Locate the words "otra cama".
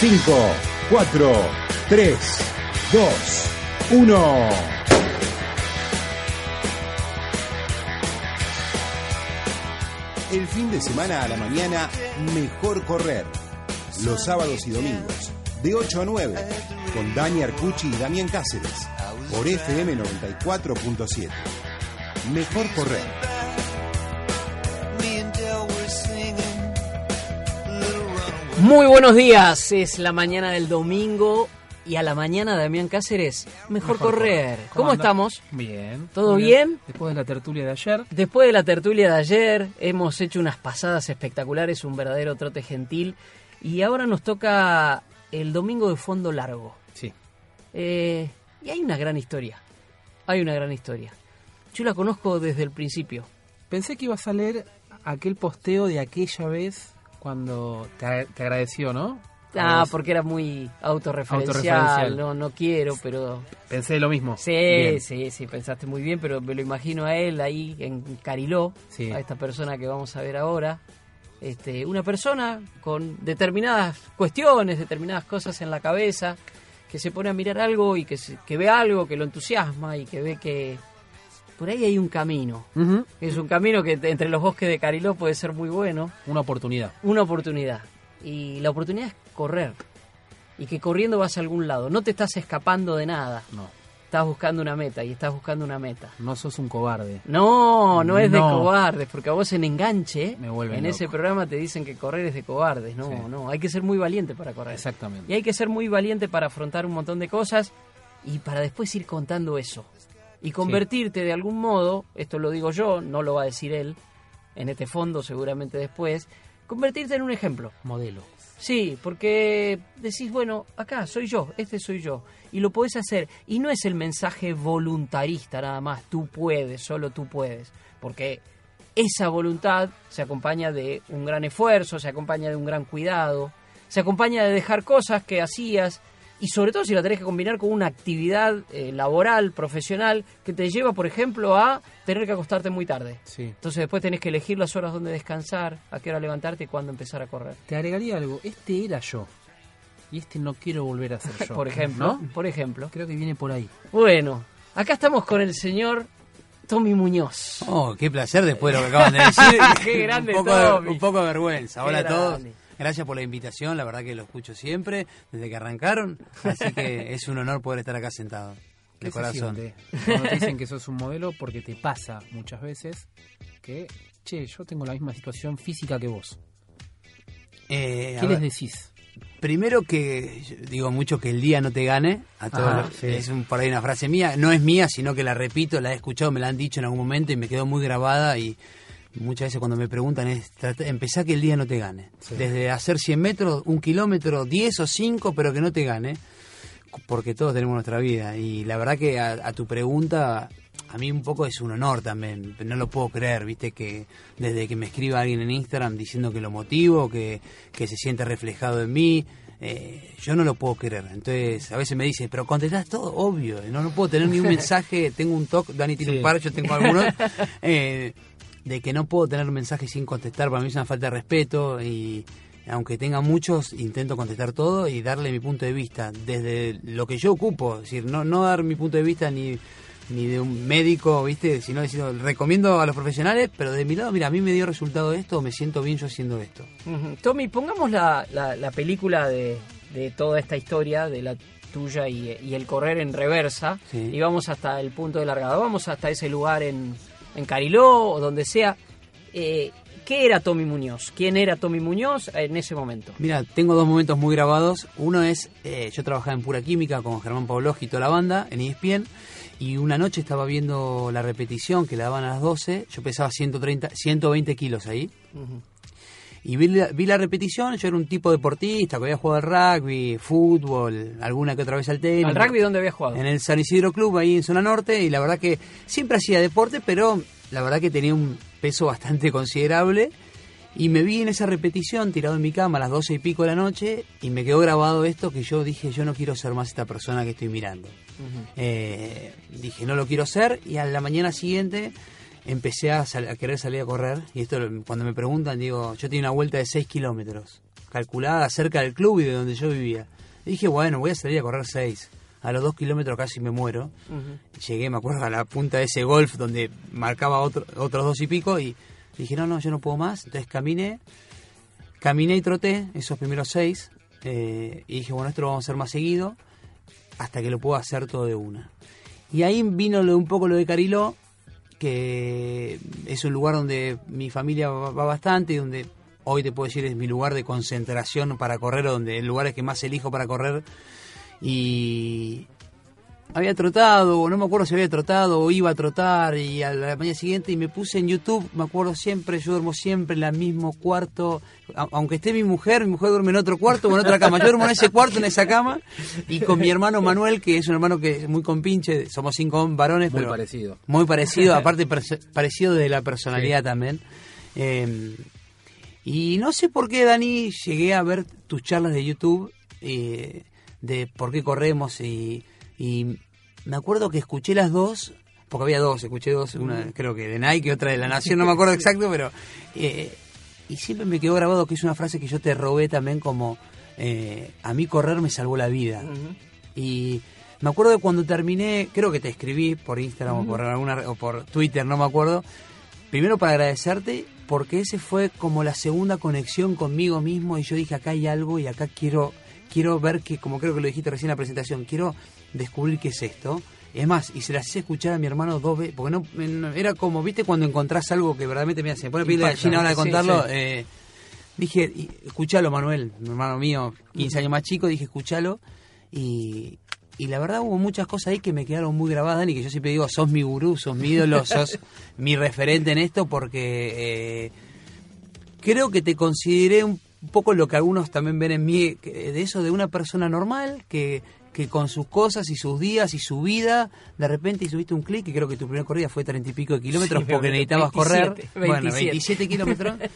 344.00-344.38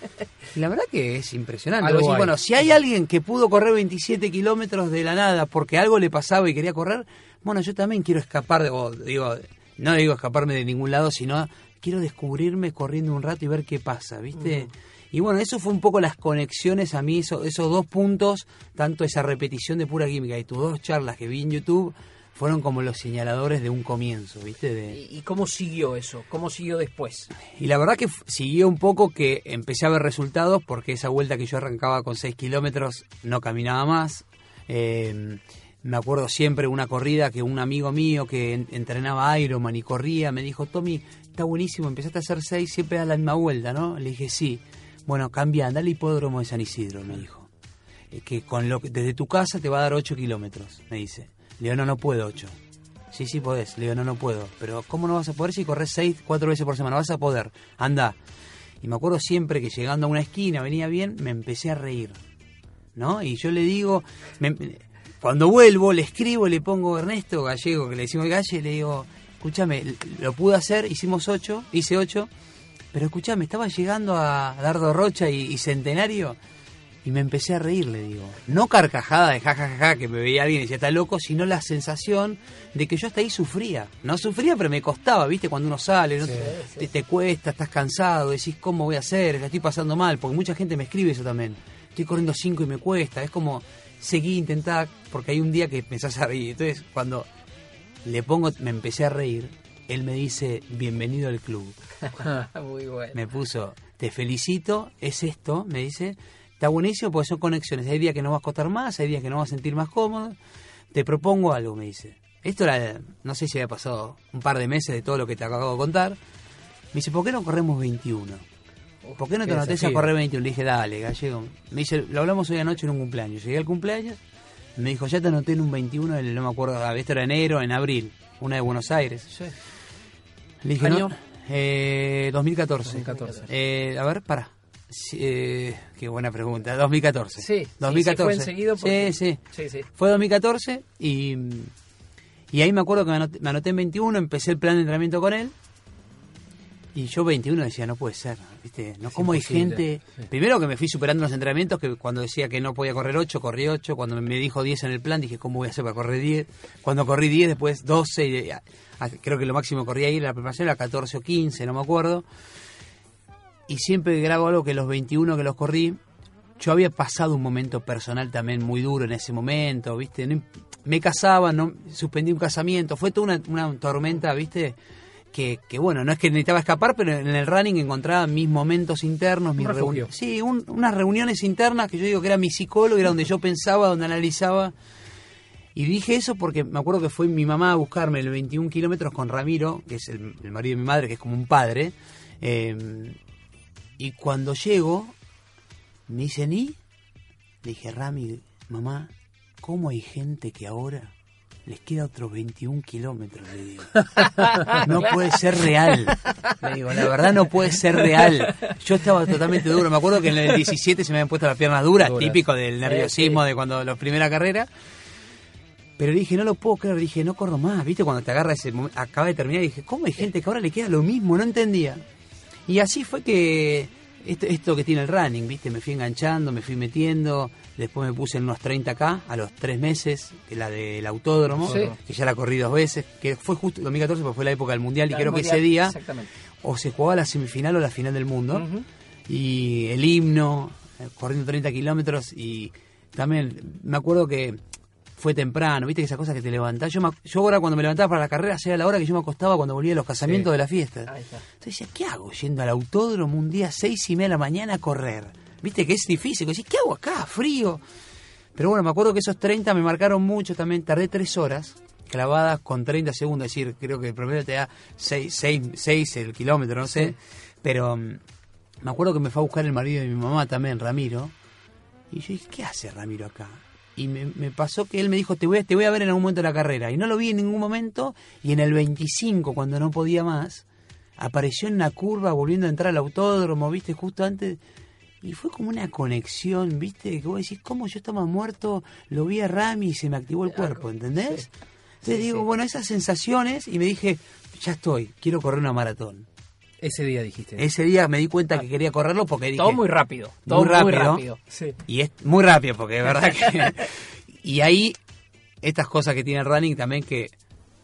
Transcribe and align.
Y 0.54 0.60
la 0.60 0.69
verdad 0.69 0.84
que 0.90 1.16
es 1.16 1.32
impresionante. 1.32 1.87
Algo 1.87 2.00
decís, 2.00 2.16
bueno, 2.16 2.37
si 2.37 2.52
hay 2.52 2.70
alguien 2.70 3.06
que 3.06 3.22
pudo 3.22 3.48
correr 3.48 3.72
27 3.72 4.31
kilómetros 4.31 4.90
de 4.90 5.02
la 5.02 5.14
nada 5.14 5.46
porque 5.46 5.78
algo 5.78 5.98
le 5.98 6.10
pasaba 6.10 6.48
y 6.50 6.55
quería 6.55 6.75
correr, 6.75 7.06
bueno, 7.43 7.62
yo 7.62 7.75
también 7.75 8.02
quiero 8.02 8.20
escapar 8.20 8.62
de, 8.62 8.70
digo, 9.05 9.34
no 9.78 9.94
digo 9.94 10.12
escaparme 10.12 10.55
de 10.55 10.66
ningún 10.66 10.90
lado, 10.90 11.10
sino 11.10 11.48
quiero 11.81 12.00
descubrirme 12.00 12.72
corriendo 12.72 13.14
un 13.14 13.22
rato 13.22 13.44
y 13.44 13.48
ver 13.48 13.64
qué 13.64 13.81
pasa, 13.81 14.19
¿viste? 14.20 14.69
Y 15.12 15.20
bueno, 15.20 15.38
eso 15.38 15.59
fue 15.59 15.73
un 15.73 15.81
poco 15.81 16.00
las 16.00 16.17
conexiones 16.17 16.94
a 16.94 17.03
mí, 17.03 17.19
eso- 17.19 17.44
esos 17.44 17.70
dos 17.70 17.87
puntos, 17.87 18.47
tanto 18.75 19.05
esa 19.05 19.23
repetición 19.23 19.79
de 19.79 19.87
pura 19.87 20.06
química 20.06 20.37
y 20.38 20.44
tus 20.44 20.59
dos 20.59 20.81
charlas 20.81 21.17
que 21.17 21.29
vi 21.29 21.43
en 21.43 21.50
YouTube, 21.53 21.94
fueron 22.35 22.62
como 22.62 22.81
los 22.81 22.97
señaladores 22.97 23.62
de 23.62 23.69
un 23.69 23.82
comienzo, 23.82 24.41
¿viste? 24.41 24.75
De, 24.75 25.06
¿Y, 25.11 25.20
cómo 25.20 25.47
siguió 25.47 25.97
eso? 25.97 26.25
¿Cómo 26.31 26.49
siguió 26.49 26.79
después? 26.79 27.29
y 27.61 27.67
la 27.67 27.76
verdad 27.76 27.97
que 27.97 28.09
siguió 28.26 28.67
un 28.69 28.79
poco 28.79 29.11
que 29.11 29.43
empecé 29.44 29.85
a 29.85 29.91
ver 29.91 30.00
resultados 30.03 30.62
porque 30.67 30.93
esa 30.93 31.11
vuelta 31.11 31.37
que 31.37 31.44
yo 31.47 31.58
arrancaba 31.58 32.03
con 32.03 32.17
6 32.17 32.35
kilómetros 32.35 33.05
no 33.23 33.41
caminaba 33.43 33.85
más. 33.85 34.25
Eh, 34.67 35.38
me 35.82 35.97
acuerdo 35.97 36.29
siempre 36.29 36.67
una 36.69 36.87
corrida 36.87 37.31
que 37.31 37.43
un 37.43 37.58
amigo 37.58 37.93
mío 37.93 38.25
que 38.26 38.55
en- 38.55 38.69
entrenaba 38.70 39.38
Ironman 39.38 39.76
y 39.76 39.82
corría 39.82 40.32
me 40.32 40.43
dijo, 40.43 40.65
Tommy, 40.65 41.03
está 41.23 41.44
buenísimo, 41.44 41.88
empezaste 41.88 42.19
a 42.19 42.20
hacer 42.20 42.38
6, 42.41 42.73
siempre 42.73 42.99
a 42.99 43.05
la 43.05 43.17
misma 43.17 43.35
vuelta, 43.35 43.73
¿no? 43.75 43.99
Le 43.99 44.11
dije, 44.11 44.29
sí. 44.31 44.58
Bueno, 45.06 45.31
cambia, 45.31 45.66
anda 45.66 45.81
al 45.81 45.88
hipódromo 45.88 46.38
de 46.38 46.44
San 46.44 46.60
Isidro, 46.60 47.02
me 47.04 47.16
dijo. 47.16 47.49
Eh, 48.10 48.20
Que 48.25 48.43
con 48.43 48.69
lo 48.69 48.81
que, 48.81 48.90
desde 48.90 49.14
tu 49.14 49.26
casa 49.26 49.58
te 49.58 49.69
va 49.69 49.78
a 49.78 49.82
dar 49.82 49.94
8 49.94 50.14
kilómetros, 50.16 50.81
me 50.90 50.99
dice. 50.99 51.28
Le 51.60 51.64
digo, 51.70 51.76
no, 51.76 51.87
no 51.87 51.96
puedo 51.96 52.26
8. 52.26 52.46
Sí, 53.10 53.26
sí 53.26 53.40
podés. 53.40 53.76
Le 53.78 53.84
digo, 53.84 53.94
no, 53.94 54.04
no 54.04 54.14
puedo. 54.14 54.49
Pero 54.58 54.82
¿cómo 54.88 55.06
no 55.06 55.14
vas 55.14 55.28
a 55.28 55.32
poder 55.34 55.52
si 55.52 55.64
corres 55.64 55.90
seis, 55.90 56.16
cuatro 56.26 56.49
veces 56.49 56.64
por 56.64 56.76
semana? 56.76 56.96
Vas 56.96 57.10
a 57.10 57.19
poder. 57.19 57.50
Anda. 57.76 58.14
Y 58.81 58.88
me 58.88 58.96
acuerdo 58.96 59.19
siempre 59.20 59.60
que 59.60 59.69
llegando 59.69 60.06
a 60.06 60.10
una 60.10 60.20
esquina 60.20 60.62
venía 60.62 60.87
bien, 60.87 61.16
me 61.20 61.31
empecé 61.31 61.70
a 61.70 61.75
reír. 61.75 62.10
¿No? 62.94 63.22
Y 63.22 63.37
yo 63.37 63.50
le 63.50 63.60
digo, 63.62 64.02
me- 64.40 64.56
cuando 65.20 65.48
vuelvo 65.48 65.93
le 65.93 66.02
escribo, 66.02 66.48
le 66.48 66.60
pongo 66.60 66.98
Ernesto 66.98 67.43
Gallego, 67.44 67.88
que 67.88 67.96
le 67.96 68.02
decimos 68.02 68.26
Galle, 68.28 68.60
le 68.62 68.70
digo, 68.70 69.06
escúchame, 69.37 69.94
lo 70.20 70.32
pude 70.32 70.56
hacer, 70.56 70.90
hicimos 70.90 71.28
ocho, 71.28 71.64
hice 71.72 71.96
ocho, 71.96 72.28
pero 72.93 73.06
escúchame, 73.06 73.44
estaba 73.44 73.69
llegando 73.69 74.17
a 74.17 74.55
Dardo 74.61 74.93
Rocha 74.93 75.31
y, 75.31 75.53
y 75.53 75.59
Centenario 75.59 76.37
y 77.05 77.11
me 77.11 77.21
empecé 77.21 77.55
a 77.55 77.59
reír, 77.59 77.87
le 77.87 78.03
digo. 78.03 78.29
No 78.47 78.69
carcajada 78.69 79.31
de 79.33 79.41
jajajaja 79.41 79.97
que 79.97 80.09
me 80.09 80.21
veía 80.21 80.43
alguien 80.43 80.61
y 80.61 80.65
decía 80.65 80.77
está 80.77 80.91
loco, 80.91 81.19
sino 81.19 81.44
la 81.44 81.61
sensación 81.61 82.39
de 82.75 82.87
que 82.87 82.96
yo 82.96 83.08
hasta 83.08 83.20
ahí 83.20 83.31
sufría. 83.31 83.89
No 84.05 84.17
sufría, 84.17 84.56
pero 84.56 84.70
me 84.70 84.81
costaba, 84.81 85.27
¿viste? 85.27 85.49
Cuando 85.49 85.67
uno 85.67 85.79
sale, 85.79 86.19
¿no? 86.19 86.27
Te, 86.27 86.87
te 86.87 87.03
cuesta, 87.03 87.51
estás 87.51 87.69
cansado, 87.69 88.31
decís 88.31 88.56
cómo 88.61 88.84
voy 88.84 88.96
a 88.96 89.01
hacer, 89.01 89.41
la 89.41 89.46
estoy 89.46 89.61
pasando 89.61 89.96
mal, 89.96 90.19
porque 90.19 90.37
mucha 90.37 90.55
gente 90.55 90.77
me 90.77 90.84
escribe 90.84 91.11
eso 91.11 91.25
también. 91.25 91.56
Estoy 91.89 92.05
corriendo 92.05 92.32
cinco 92.34 92.63
y 92.63 92.67
me 92.67 92.79
cuesta, 92.79 93.22
es 93.22 93.31
como 93.31 93.63
seguí, 94.01 94.39
intentar, 94.39 94.89
porque 95.11 95.32
hay 95.32 95.41
un 95.41 95.51
día 95.51 95.69
que 95.69 95.79
empezás 95.79 96.19
a 96.19 96.27
reír. 96.27 96.51
Entonces, 96.51 96.84
cuando 96.94 97.27
le 98.05 98.22
pongo, 98.22 98.51
me 98.61 98.70
empecé 98.70 99.05
a 99.05 99.08
reír, 99.08 99.49
él 99.94 100.03
me 100.05 100.13
dice, 100.15 100.63
bienvenido 100.70 101.29
al 101.29 101.41
club 101.41 101.72
Muy 102.63 102.87
bueno. 102.87 103.13
me 103.15 103.27
puso, 103.27 103.75
te 103.96 104.11
felicito, 104.11 104.91
es 105.01 105.22
esto, 105.22 105.65
me 105.69 105.81
dice, 105.81 106.17
está 106.53 106.69
buenísimo 106.69 107.11
porque 107.11 107.29
son 107.29 107.39
conexiones, 107.39 107.87
hay 107.87 107.99
días 107.99 108.15
que 108.15 108.22
no 108.22 108.31
vas 108.32 108.39
a 108.41 108.43
costar 108.43 108.69
más, 108.69 108.99
hay 109.01 109.08
días 109.08 109.22
que 109.22 109.31
no 109.31 109.39
vas 109.39 109.49
a 109.49 109.55
sentir 109.55 109.75
más 109.75 109.89
cómodo, 109.89 110.34
te 110.93 111.05
propongo 111.05 111.53
algo, 111.53 111.75
me 111.77 111.84
dice. 111.87 112.17
Esto 112.43 112.65
era, 112.65 113.01
no 113.22 113.34
sé 113.37 113.46
si 113.46 113.58
había 113.58 113.69
pasado 113.69 114.17
un 114.32 114.41
par 114.41 114.58
de 114.58 114.67
meses 114.67 114.94
de 114.94 115.03
todo 115.03 115.17
lo 115.17 115.27
que 115.29 115.37
te 115.37 115.44
acabo 115.44 115.72
de 115.72 115.79
contar. 115.79 116.11
Me 116.13 116.94
dice, 116.99 117.11
¿por 117.13 117.25
qué 117.25 117.31
no 117.32 117.44
corremos 117.44 117.79
21? 117.79 118.27
¿Por 119.17 119.29
qué 119.29 119.39
no 119.39 119.44
te 119.46 119.53
anotés 119.53 119.81
a 119.84 119.93
correr 119.93 120.15
21? 120.15 120.43
Le 120.43 120.49
dije, 120.51 120.65
dale, 120.65 120.99
gallego. 121.01 121.44
Me 121.70 121.82
dice, 121.82 121.99
lo 122.11 122.20
hablamos 122.20 122.51
hoy 122.51 122.58
anoche 122.58 122.84
en 122.87 122.91
un 122.91 122.99
cumpleaños. 122.99 123.44
Llegué 123.44 123.58
al 123.58 123.65
cumpleaños, 123.65 124.17
me 124.77 124.91
dijo, 124.91 125.06
ya 125.06 125.20
te 125.20 125.29
anoté 125.29 125.53
en 125.53 125.61
un 125.61 125.70
21, 125.70 126.19
el- 126.19 126.34
no 126.34 126.43
me 126.43 126.49
acuerdo, 126.51 126.84
ah, 126.84 126.96
esto 126.96 127.13
era 127.13 127.22
enero, 127.22 127.63
en 127.63 127.70
abril, 127.72 128.13
una 128.41 128.56
de 128.56 128.61
Buenos 128.61 128.91
Aires. 128.91 129.25
Sí. 129.29 129.44
Le 130.64 130.74
dije, 130.74 130.86
¿Año? 130.86 131.08
no, 131.08 131.16
eh, 131.48 132.31
2014. 132.32 132.84
2014. 133.02 133.42
Eh, 133.48 133.96
a 133.98 134.04
ver, 134.04 134.22
para. 134.22 134.48
Sí, 134.88 135.16
eh, 135.20 135.74
qué 135.98 136.08
buena 136.08 136.31
pregunta. 136.31 136.76
2014. 136.76 137.40
Sí, 137.40 137.46
sí, 137.60 137.64
sí, 137.64 137.70
2014. 137.78 138.24
fue 138.24 138.34
enseguido 138.34 138.76
porque- 138.76 139.12
Sí, 139.12 139.38
sí. 139.52 139.62
Sí, 139.62 139.69
sí. 139.70 139.81
Fue 139.94 140.10
2014 140.10 140.82
y, 140.98 141.36
y 142.50 142.60
ahí 142.62 142.72
me 142.72 142.81
acuerdo 142.82 143.04
que 143.06 143.10
me 143.10 143.16
anoté, 143.16 143.40
me 143.40 143.50
anoté 143.50 143.70
en 143.70 143.76
21, 143.76 144.19
empecé 144.19 144.50
el 144.50 144.58
plan 144.58 144.74
de 144.74 144.81
entrenamiento 144.82 145.20
con 145.20 145.32
él. 145.32 145.50
Y 146.94 147.06
yo 147.06 147.25
21 147.25 147.65
decía, 147.65 147.87
no 147.87 147.96
puede 147.96 148.15
ser, 148.15 148.37
¿viste? 148.63 148.94
No, 149.01 149.11
¿Cómo 149.11 149.32
hay 149.32 149.41
gente? 149.41 150.03
sí. 150.15 150.22
Primero 150.29 150.61
que 150.61 150.67
me 150.67 150.77
fui 150.77 150.89
superando 150.89 151.22
los 151.22 151.32
entrenamientos, 151.32 151.79
que 151.79 151.96
cuando 151.96 152.20
decía 152.20 152.49
que 152.51 152.61
no 152.61 152.75
podía 152.75 152.93
correr 152.93 153.17
8, 153.17 153.41
corrí 153.41 153.67
8. 153.69 153.96
Cuando 153.96 154.20
me 154.20 154.34
dijo 154.37 154.63
10 154.63 154.84
en 154.84 154.91
el 154.93 155.01
plan, 155.01 155.20
dije, 155.20 155.39
¿cómo 155.39 155.61
voy 155.61 155.69
a 155.69 155.70
hacer 155.70 155.84
para 155.84 155.94
correr 155.94 156.20
10? 156.20 156.46
Cuando 156.82 157.06
corrí 157.06 157.29
10, 157.29 157.49
después 157.49 157.87
12, 157.87 158.27
y, 158.27 158.51
ah, 158.51 158.63
ah, 159.01 159.08
creo 159.22 159.39
que 159.39 159.46
lo 159.46 159.55
máximo 159.55 159.82
que 159.82 159.87
corrí 159.87 160.05
ahí 160.05 160.19
en 160.19 160.25
la 160.25 160.34
preparación 160.34 160.69
era 160.69 160.77
14 160.77 161.17
o 161.17 161.20
15, 161.22 161.65
no 161.65 161.72
me 161.72 161.81
acuerdo. 161.81 162.25
Y 163.69 163.79
siempre 163.79 164.20
grabo 164.20 164.49
algo 164.49 164.63
que 164.63 164.75
los 164.75 164.87
21 164.87 165.34
que 165.34 165.43
los 165.43 165.55
corrí, 165.55 165.94
yo 166.61 166.72
había 166.72 166.91
pasado 166.91 167.34
un 167.34 167.43
momento 167.43 167.81
personal 167.81 168.31
también 168.31 168.63
muy 168.63 168.82
duro 168.82 169.06
en 169.06 169.13
ese 169.13 169.32
momento, 169.32 169.96
¿viste? 169.96 170.27
No 170.27 170.43
me 170.84 171.01
casaba, 171.01 171.53
no, 171.53 171.72
suspendí 171.91 172.32
un 172.32 172.39
casamiento, 172.39 172.96
fue 172.96 173.13
toda 173.13 173.25
una, 173.25 173.43
una 173.49 173.79
tormenta, 173.79 174.34
¿viste? 174.34 174.75
Que, 175.32 175.58
que 175.69 175.79
bueno, 175.79 176.05
no 176.05 176.12
es 176.12 176.19
que 176.19 176.29
necesitaba 176.31 176.58
escapar, 176.58 176.94
pero 176.94 177.17
en 177.17 177.27
el 177.29 177.46
running 177.46 177.79
encontraba 177.79 178.27
mis 178.27 178.48
momentos 178.48 179.03
internos, 179.03 179.56
mis 179.56 179.67
reuniones. 179.77 180.15
Sí, 180.15 180.43
un- 180.43 180.65
unas 180.69 180.94
reuniones 180.94 181.43
internas 181.43 181.91
que 181.91 181.96
yo 181.98 182.05
digo 182.05 182.20
que 182.20 182.27
era 182.27 182.36
mi 182.36 182.51
psicólogo, 182.51 182.98
era 182.98 183.08
donde 183.08 183.24
yo 183.24 183.39
pensaba, 183.39 183.89
donde 183.89 184.05
analizaba. 184.05 184.74
Y 185.74 185.86
dije 185.86 186.17
eso 186.17 186.34
porque 186.34 186.65
me 186.65 186.79
acuerdo 186.79 187.01
que 187.01 187.08
fue 187.08 187.29
mi 187.29 187.46
mamá 187.46 187.72
a 187.72 187.77
buscarme 187.77 188.20
el 188.20 188.29
21 188.29 188.69
kilómetros 188.69 189.10
con 189.12 189.31
Ramiro, 189.31 189.82
que 189.89 189.94
es 189.94 190.08
el, 190.10 190.34
el 190.44 190.51
marido 190.51 190.77
de 190.77 190.81
mi 190.82 190.86
madre, 190.86 191.06
que 191.08 191.15
es 191.15 191.19
como 191.20 191.34
un 191.34 191.46
padre. 191.46 191.93
eh, 192.43 193.15
y 193.96 194.12
cuando 194.12 194.53
llego, 194.53 195.06
me 196.08 196.22
dicen, 196.24 196.53
¿y? 196.53 196.67
Le 197.62 197.70
dije, 197.70 197.91
Rami, 197.93 198.41
mamá, 198.69 199.08
¿cómo 199.60 199.89
hay 199.89 200.01
gente 200.03 200.51
que 200.51 200.67
ahora 200.67 201.10
les 201.66 201.81
queda 201.81 202.04
otros 202.06 202.32
21 202.32 202.82
kilómetros? 202.82 203.46
Le 203.54 203.64
digo. 203.64 203.82
No 204.88 205.00
puede 205.12 205.31
ser 205.31 205.56
real. 205.58 206.06
Le 206.62 206.74
digo, 206.74 206.92
la 206.92 207.06
verdad 207.08 207.32
no 207.32 207.44
puede 207.48 207.70
ser 207.72 207.94
real. 207.94 208.54
Yo 208.84 208.96
estaba 208.96 209.24
totalmente 209.26 209.69
duro. 209.69 209.88
Me 209.90 209.96
acuerdo 209.96 210.20
que 210.20 210.28
en 210.28 210.38
el 210.38 210.56
17 210.56 211.04
se 211.04 211.12
me 211.12 211.19
habían 211.19 211.28
puesto 211.28 211.46
las 211.46 211.56
piernas 211.56 211.84
duras, 211.84 212.08
Duras. 212.08 212.24
típico 212.26 212.52
del 212.54 212.81
nerviosismo 212.81 213.44
de 213.44 213.54
cuando 213.54 213.84
la 213.84 213.94
primera 213.94 214.28
carrera. 214.28 214.66
Pero 215.96 216.12
dije, 216.12 216.36
no 216.36 216.44
lo 216.44 216.54
puedo 216.54 216.76
creer. 216.76 216.96
Dije, 216.96 217.22
no 217.22 217.34
corro 217.34 217.58
más. 217.58 217.84
¿Viste? 217.84 218.02
Cuando 218.02 218.22
te 218.22 218.32
agarra 218.32 218.54
ese 218.54 218.72
momento, 218.72 218.98
acaba 218.98 219.28
de 219.28 219.34
terminar, 219.34 219.62
dije, 219.62 219.82
¿cómo 219.84 220.06
hay 220.06 220.12
gente 220.12 220.40
que 220.42 220.50
ahora 220.50 220.60
le 220.60 220.70
queda 220.72 220.88
lo 220.88 221.02
mismo? 221.02 221.36
No 221.36 221.44
entendía. 221.44 221.96
Y 222.66 222.81
así 222.81 223.04
fue 223.04 223.22
que 223.22 223.88
esto, 224.26 224.46
esto 224.46 224.76
que 224.76 224.84
tiene 224.84 225.02
el 225.02 225.08
running, 225.08 225.46
¿viste? 225.48 225.70
Me 225.70 225.81
fui 225.81 225.93
enganchando, 225.94 226.52
me 226.52 226.62
fui 226.62 226.76
metiendo. 226.76 227.50
Después 227.76 228.08
me 228.08 228.14
puse 228.14 228.38
en 228.38 228.44
unos 228.44 228.58
30K 228.60 229.20
a 229.29 229.36
los 229.36 229.52
tres 229.55 229.79
meses, 229.81 230.31
que 230.48 230.56
la 230.56 230.69
del 230.70 231.06
autódromo, 231.06 231.72
Sí. 231.72 231.81
que 232.06 232.12
ya 232.12 232.24
la 232.24 232.34
corrí 232.34 232.58
dos 232.58 232.72
veces, 232.72 233.05
que 233.20 233.34
fue 233.36 233.56
justo 233.56 233.81
2014, 233.81 234.22
porque 234.22 234.36
fue 234.36 234.44
la 234.44 234.50
época 234.52 234.72
del 234.72 234.81
mundial. 234.81 235.10
Y 235.10 235.14
creo 235.14 235.32
que 235.32 235.41
ese 235.41 235.60
día 235.60 235.91
o 236.62 236.76
se 236.76 236.91
jugaba 236.91 237.17
la 237.17 237.24
semifinal 237.24 237.74
o 237.76 237.81
la 237.81 237.91
final 237.91 238.12
del 238.14 238.24
mundo. 238.26 238.62
Y 239.29 239.86
el 239.88 240.05
himno, 240.05 240.70
eh, 241.00 241.08
corriendo 241.19 241.46
30 241.46 241.72
kilómetros. 241.72 242.32
Y 242.32 242.72
también 243.14 243.79
me 243.82 243.96
acuerdo 243.96 244.26
que 244.26 244.56
fue 245.22 245.34
temprano, 245.34 245.86
viste 245.86 246.02
que 246.02 246.06
esas 246.06 246.19
cosas 246.19 246.34
que 246.34 246.43
te 246.43 246.50
levantás. 246.50 246.93
Yo, 246.93 247.00
me 247.00 247.10
yo 247.24 247.41
ahora 247.41 247.60
cuando 247.60 247.76
me 247.76 247.82
levantaba 247.84 248.08
para 248.08 248.20
la 248.22 248.29
carrera, 248.29 248.58
sea 248.58 248.76
la 248.76 248.88
hora 248.88 248.98
que 248.98 249.06
yo 249.06 249.14
me 249.14 249.20
acostaba 249.20 249.56
cuando 249.56 249.72
volvía 249.74 249.93
de 249.93 249.94
los 249.94 250.05
casamientos 250.05 250.50
Sí. 250.50 250.52
de 250.52 250.58
la 250.58 250.67
fiesta. 250.67 251.00
Ahí 251.12 251.22
está. 251.22 251.36
Entonces 251.36 251.64
decía, 251.79 251.86
¿qué 251.94 252.05
hago 252.06 252.32
yendo 252.32 252.60
al 252.62 252.69
autódromo 252.70 253.38
un 253.38 253.48
día 253.48 253.70
seis 253.70 254.10
y 254.10 254.17
media 254.17 254.24
de 254.26 254.31
la 254.31 254.38
mañana 254.38 254.74
a 254.74 254.79
correr? 254.79 255.24
Viste 255.62 255.86
que 255.86 255.93
es 255.93 256.02
difícil, 256.08 256.44
que 256.46 256.52
decís, 256.55 256.67
¿qué 256.69 256.79
hago 256.79 256.94
acá? 256.94 257.24
Frío. 257.24 257.81
Pero 258.56 258.70
bueno, 258.70 258.82
me 258.82 258.91
acuerdo 258.91 259.12
que 259.12 259.20
esos 259.20 259.36
30 259.36 259.72
me 259.74 259.81
marcaron 259.81 260.22
mucho 260.22 260.56
también, 260.56 260.82
tardé 260.82 261.06
tres 261.06 261.36
horas 261.38 261.76
clavadas 262.10 262.58
con 262.60 262.84
30 262.84 263.12
segundos, 263.12 263.46
es 263.46 263.52
decir, 263.55 263.74
creo 263.81 264.00
que 264.00 264.08
el 264.08 264.14
promedio 264.14 264.44
te 264.44 264.52
da 264.52 264.69
6, 264.96 265.44
el 266.17 266.32
kilómetro, 266.34 266.81
no 266.81 266.86
sé, 266.88 267.14
pero 267.62 267.96
mm, 267.96 268.19
me 268.82 268.91
acuerdo 268.91 269.14
que 269.14 269.20
me 269.20 269.31
fue 269.31 269.41
a 269.41 269.44
buscar 269.44 269.64
el 269.64 269.72
marido 269.72 270.02
de 270.02 270.08
mi 270.08 270.17
mamá 270.17 270.44
también, 270.46 270.79
Ramiro, 270.81 271.31
y 272.10 272.19
yo 272.20 272.26
dije, 272.29 272.46
¿qué 272.50 272.64
hace 272.64 272.91
Ramiro 272.91 273.24
acá? 273.26 273.48
Y 273.96 274.08
me, 274.08 274.27
me 274.27 274.51
pasó 274.51 274.87
que 274.87 275.01
él 275.01 275.08
me 275.08 275.17
dijo, 275.17 275.37
te 275.37 275.46
voy, 275.46 275.58
a, 275.58 275.65
te 275.65 275.75
voy 275.75 275.84
a 275.84 275.91
ver 275.91 276.03
en 276.03 276.08
algún 276.08 276.22
momento 276.22 276.41
de 276.41 276.49
la 276.49 276.55
carrera. 276.55 276.91
Y 276.91 276.96
no 276.96 277.06
lo 277.06 277.17
vi 277.17 277.31
en 277.31 277.37
ningún 277.37 277.61
momento. 277.61 278.15
Y 278.43 278.53
en 278.53 278.61
el 278.61 278.72
25, 278.72 279.55
cuando 279.55 279.79
no 279.79 279.91
podía 279.91 280.25
más, 280.25 280.67
apareció 281.17 281.69
en 281.69 281.75
una 281.75 281.91
curva 281.91 282.32
volviendo 282.32 282.67
a 282.67 282.70
entrar 282.70 282.89
al 282.89 282.96
autódromo, 282.96 283.70
viste, 283.70 283.93
justo 283.93 284.25
antes. 284.25 284.58
Y 285.22 285.34
fue 285.34 285.51
como 285.51 285.69
una 285.69 285.89
conexión, 285.89 286.79
viste, 286.79 287.20
que 287.20 287.29
vos 287.29 287.41
decís, 287.41 287.61
¿cómo 287.63 287.87
yo 287.87 287.99
estaba 287.99 288.25
muerto? 288.25 288.82
Lo 289.08 289.25
vi 289.25 289.41
a 289.41 289.49
Rami 289.49 289.89
y 289.89 289.94
se 289.94 290.11
me 290.11 290.17
activó 290.17 290.44
el 290.44 290.53
cuerpo, 290.53 290.91
¿entendés? 290.91 291.49
Entonces 292.01 292.19
digo, 292.19 292.41
sí. 292.41 292.44
bueno, 292.44 292.65
esas 292.65 292.87
sensaciones, 292.87 293.69
y 293.69 293.79
me 293.79 293.84
dije, 293.84 294.19
ya 294.61 294.72
estoy, 294.72 295.13
quiero 295.20 295.41
correr 295.41 295.61
una 295.61 295.72
maratón. 295.72 296.27
Ese 296.82 297.05
día 297.05 297.22
dijiste. 297.22 297.65
Ese 297.65 297.84
día 297.84 298.08
me 298.08 298.19
di 298.19 298.27
cuenta 298.27 298.58
que 298.58 298.69
quería 298.69 298.91
correrlo 298.91 299.24
porque 299.24 299.46
dije... 299.46 299.58
Todo 299.58 299.70
muy 299.70 299.86
rápido. 299.86 300.29
Muy 300.44 300.48
Todo 300.48 300.65
muy 300.65 300.69
rápido. 300.93 301.12
rápido. 301.12 301.39
Sí. 301.46 301.74
Y 301.86 302.01
es 302.01 302.10
muy 302.24 302.43
rápido, 302.43 302.74
porque 302.74 302.94
de 302.94 303.03
verdad 303.03 303.32
que... 303.32 303.86
y 304.43 304.62
ahí, 304.62 304.93
estas 305.62 305.86
cosas 305.86 306.17
que 306.17 306.24
tiene 306.24 306.41
el 306.41 306.46
running 306.46 306.74
también 306.74 307.05
que 307.05 307.29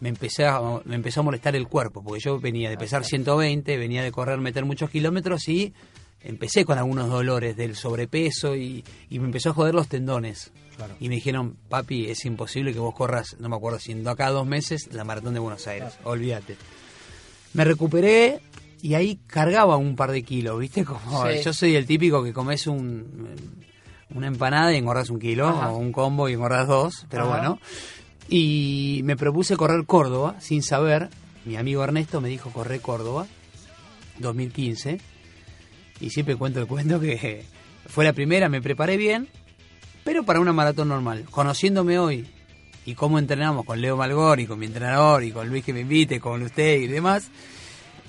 me, 0.00 0.08
empecé 0.08 0.46
a, 0.46 0.60
me 0.84 0.96
empezó 0.96 1.20
a 1.20 1.22
molestar 1.22 1.54
el 1.54 1.68
cuerpo, 1.68 2.02
porque 2.02 2.20
yo 2.20 2.40
venía 2.40 2.70
de 2.70 2.76
pesar 2.76 3.04
120, 3.04 3.76
venía 3.76 4.02
de 4.02 4.10
correr, 4.10 4.38
meter 4.38 4.64
muchos 4.64 4.90
kilómetros 4.90 5.46
y 5.48 5.72
empecé 6.20 6.64
con 6.64 6.76
algunos 6.76 7.08
dolores 7.08 7.56
del 7.56 7.76
sobrepeso 7.76 8.56
y, 8.56 8.84
y 9.10 9.20
me 9.20 9.26
empezó 9.26 9.50
a 9.50 9.54
joder 9.54 9.76
los 9.76 9.86
tendones. 9.86 10.50
Claro. 10.76 10.96
Y 10.98 11.08
me 11.08 11.14
dijeron, 11.14 11.56
papi, 11.68 12.10
es 12.10 12.24
imposible 12.24 12.72
que 12.72 12.80
vos 12.80 12.96
corras, 12.96 13.36
no 13.38 13.48
me 13.48 13.54
acuerdo, 13.54 13.78
siendo 13.78 14.10
acá 14.10 14.30
dos 14.30 14.46
meses, 14.46 14.88
la 14.92 15.04
maratón 15.04 15.34
de 15.34 15.40
Buenos 15.40 15.68
Aires, 15.68 15.94
olvídate. 16.02 16.56
Me 17.54 17.64
recuperé 17.64 18.40
y 18.82 18.94
ahí 18.94 19.18
cargaba 19.26 19.76
un 19.76 19.96
par 19.96 20.12
de 20.12 20.22
kilos, 20.22 20.58
¿viste? 20.58 20.84
Como 20.84 21.26
Sí. 21.26 21.42
yo 21.44 21.52
soy 21.52 21.74
el 21.76 21.86
típico 21.86 22.22
que 22.22 22.32
comes 22.32 22.66
un, 22.66 23.28
una 24.14 24.26
empanada 24.26 24.72
y 24.72 24.76
engordás 24.76 25.10
un 25.10 25.18
kilo, 25.18 25.48
Ajá. 25.48 25.70
o 25.70 25.76
un 25.78 25.92
combo 25.92 26.28
y 26.28 26.34
engordás 26.34 26.66
dos, 26.68 27.06
pero 27.10 27.24
Ajá. 27.24 27.30
bueno. 27.38 27.60
Y 28.28 29.00
me 29.04 29.16
propuse 29.16 29.56
correr 29.56 29.84
Córdoba 29.86 30.36
sin 30.40 30.62
saber. 30.62 31.08
Mi 31.44 31.56
amigo 31.56 31.82
Ernesto 31.82 32.20
me 32.20 32.28
dijo 32.28 32.50
correr 32.50 32.80
Córdoba 32.80 33.26
2015. 34.18 35.00
Y 36.00 36.10
siempre 36.10 36.36
cuento 36.36 36.60
el 36.60 36.66
cuento 36.66 37.00
que 37.00 37.44
fue 37.86 38.04
la 38.04 38.12
primera, 38.12 38.48
me 38.48 38.60
preparé 38.62 38.96
bien, 38.96 39.28
pero 40.04 40.24
para 40.24 40.40
una 40.40 40.52
maratón 40.52 40.88
normal. 40.88 41.24
Conociéndome 41.30 41.98
hoy 41.98 42.26
y 42.86 42.94
cómo 42.94 43.18
entrenamos 43.18 43.64
con 43.64 43.80
Leo 43.80 43.96
Malgor 43.96 44.40
y 44.40 44.46
con 44.46 44.58
mi 44.58 44.66
entrenador 44.66 45.24
y 45.24 45.32
con 45.32 45.48
Luis 45.48 45.64
que 45.64 45.72
me 45.72 45.80
invite, 45.80 46.20
con 46.20 46.42
usted 46.42 46.78
y 46.80 46.86
demás, 46.86 47.30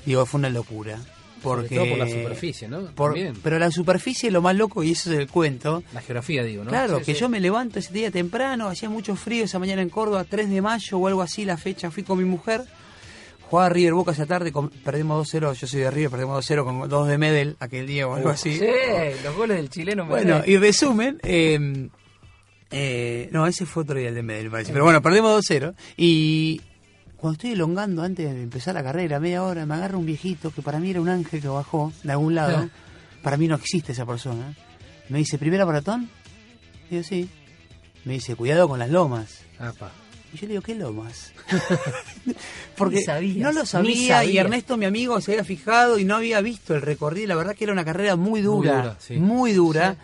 digo, 0.06 0.26
fue 0.26 0.40
una 0.40 0.50
locura. 0.50 1.00
Porque, 1.42 1.76
todo 1.76 1.88
por 1.88 1.98
la 2.00 2.08
superficie, 2.10 2.68
¿no? 2.68 2.88
por- 2.96 3.16
pero 3.42 3.58
la 3.60 3.72
superficie 3.72 4.28
es 4.28 4.34
lo 4.34 4.42
más 4.42 4.58
loco 4.58 4.84
y 4.84 4.92
eso 4.92 5.10
es 5.14 5.20
el 5.20 5.28
cuento. 5.30 5.84
La 5.94 6.02
geografía, 6.02 6.44
digo, 6.44 6.66
¿no? 6.66 6.70
Claro, 6.70 7.00
Sí, 7.00 7.06
que 7.06 7.14
sí. 7.14 7.22
yo 7.22 7.30
me 7.30 7.40
levanto 7.40 7.80
ese 7.80 7.94
día 7.94 8.12
temprano, 8.12 8.68
hacía 8.68 8.90
mucho 8.90 9.16
frío 9.16 9.46
esa 9.46 9.58
mañana 9.58 9.82
en 9.82 9.88
Córdoba, 9.90 10.26
3 10.26 10.50
de 10.50 10.62
mayo 10.62 10.98
o 10.98 11.08
algo 11.08 11.22
así, 11.22 11.46
la 11.46 11.56
fecha, 11.56 11.92
fui 11.92 12.04
con 12.04 12.18
mi 12.18 12.26
mujer, 12.26 12.66
jugaba 13.50 13.70
River 13.70 13.94
Boca 13.94 14.12
esa 14.12 14.26
tarde, 14.26 14.52
com- 14.52 14.70
perdimos 14.84 15.18
2-0, 15.34 15.54
yo 15.54 15.66
soy 15.66 15.80
de 15.80 15.90
River, 15.92 16.12
perdimos 16.12 16.46
2-0 16.46 16.66
con 16.66 16.90
dos 16.90 17.08
de 17.08 17.18
Medel 17.18 17.56
aquel 17.62 17.88
día 17.88 18.06
o 18.06 18.16
algo 18.16 18.28
así. 18.32 18.58
Sí, 18.60 18.66
los 19.24 19.34
goles 19.38 19.56
del 19.56 19.70
chileno. 19.70 20.04
me 20.04 20.10
Bueno, 20.10 20.42
y 20.46 20.58
resumen, 20.58 21.20
eh, 21.24 21.88
eh, 22.72 23.30
no, 23.32 23.48
ese 23.48 23.66
fue 23.66 23.84
otro 23.84 23.98
día 23.98 24.10
el 24.10 24.16
de 24.16 24.24
Medel, 24.24 24.46
me 24.46 24.52
parece, 24.52 24.74
pero 24.74 24.84
bueno, 24.84 25.02
perdimos 25.02 25.32
2-0 25.50 25.74
y 25.96 26.62
cuando 27.20 27.34
estoy 27.34 27.52
elongando 27.52 28.02
antes 28.02 28.34
de 28.34 28.44
empezar 28.44 28.74
la 28.74 28.84
carrera, 28.84 29.20
media 29.20 29.44
hora, 29.44 29.66
me 29.66 29.74
agarra 29.74 29.98
un 29.98 30.06
viejito 30.06 30.52
que 30.52 30.62
para 30.62 30.80
mí 30.80 30.90
era 30.90 31.02
un 31.02 31.10
ángel 31.10 31.42
que 31.42 31.48
bajó 31.48 31.92
de 32.04 32.12
algún 32.12 32.34
lado, 32.34 32.70
para 33.22 33.36
mí 33.36 33.48
no 33.48 33.56
existe 33.56 33.92
esa 33.92 34.06
persona, 34.06 34.56
me 35.10 35.18
dice, 35.18 35.38
¿primera 35.38 35.66
maratón? 35.66 36.10
Digo, 36.90 37.04
sí. 37.04 37.30
Me 38.06 38.14
dice, 38.14 38.36
cuidado 38.36 38.70
con 38.70 38.80
las 38.80 38.90
lomas. 38.90 39.40
Apa. 39.60 39.92
Y 40.32 40.38
yo 40.38 40.48
le 40.48 40.54
digo, 40.54 40.62
¿qué 40.62 40.76
lomas? 40.76 41.34
Porque 42.78 43.02
sabías, 43.02 43.38
no 43.38 43.52
lo 43.52 43.66
sabía 43.66 44.24
y. 44.24 44.38
Ernesto, 44.38 44.78
mi 44.78 44.86
amigo, 44.86 45.20
se 45.20 45.34
había 45.34 45.44
fijado 45.44 46.00
y 46.00 46.06
no 46.06 46.16
había 46.16 46.40
visto 46.42 46.76
el 46.76 46.82
recorrido. 46.82 47.28
La 47.28 47.36
verdad 47.36 47.56
que 47.56 47.66
era 47.66 47.74
una 47.74 47.84
carrera 47.84 48.16
muy 48.16 48.42
dura, 48.42 48.78
dura, 48.78 48.98
sí. 49.00 49.18
muy 49.18 49.54
dura. 49.54 49.98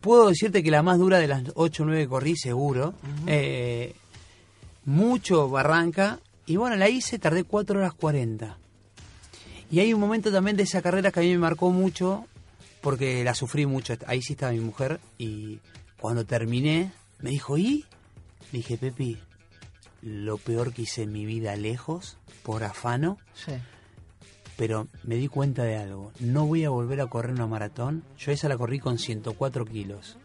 Puedo 0.00 0.28
decirte 0.28 0.62
que 0.62 0.70
la 0.70 0.82
más 0.82 0.98
dura 0.98 1.18
de 1.18 1.28
las 1.28 1.42
8 1.54 1.82
o 1.82 1.86
9 1.86 2.02
que 2.02 2.08
corrí, 2.08 2.36
seguro. 2.36 2.94
Eh, 3.26 3.94
mucho 4.84 5.48
barranca. 5.48 6.18
Y 6.48 6.56
bueno, 6.56 6.76
la 6.76 6.88
hice, 6.88 7.18
tardé 7.18 7.44
4 7.44 7.78
horas 7.78 7.94
40. 7.94 8.58
Y 9.70 9.80
hay 9.80 9.92
un 9.92 10.00
momento 10.00 10.32
también 10.32 10.56
de 10.56 10.62
esa 10.62 10.80
carrera 10.82 11.12
que 11.12 11.20
a 11.20 11.22
mí 11.22 11.30
me 11.30 11.38
marcó 11.38 11.70
mucho, 11.70 12.24
porque 12.80 13.22
la 13.22 13.34
sufrí 13.34 13.66
mucho. 13.66 13.94
Ahí 14.06 14.22
sí 14.22 14.32
estaba 14.32 14.52
mi 14.52 14.60
mujer. 14.60 14.98
Y 15.18 15.58
cuando 16.00 16.24
terminé, 16.24 16.90
me 17.20 17.30
dijo, 17.30 17.58
¿y? 17.58 17.84
Le 18.50 18.58
dije, 18.60 18.78
Pepi, 18.78 19.18
lo 20.00 20.38
peor 20.38 20.72
que 20.72 20.82
hice 20.82 21.02
en 21.02 21.12
mi 21.12 21.26
vida 21.26 21.54
lejos, 21.56 22.16
por 22.42 22.64
afano, 22.64 23.18
Sí. 23.34 23.52
pero 24.56 24.88
me 25.04 25.16
di 25.16 25.28
cuenta 25.28 25.64
de 25.64 25.76
algo. 25.76 26.12
No 26.18 26.46
voy 26.46 26.64
a 26.64 26.70
volver 26.70 27.02
a 27.02 27.06
correr 27.08 27.32
una 27.32 27.46
maratón. 27.46 28.04
Yo 28.18 28.32
esa 28.32 28.48
la 28.48 28.56
corrí 28.56 28.78
con 28.80 28.98
104 28.98 29.66
kilos. 29.66 30.16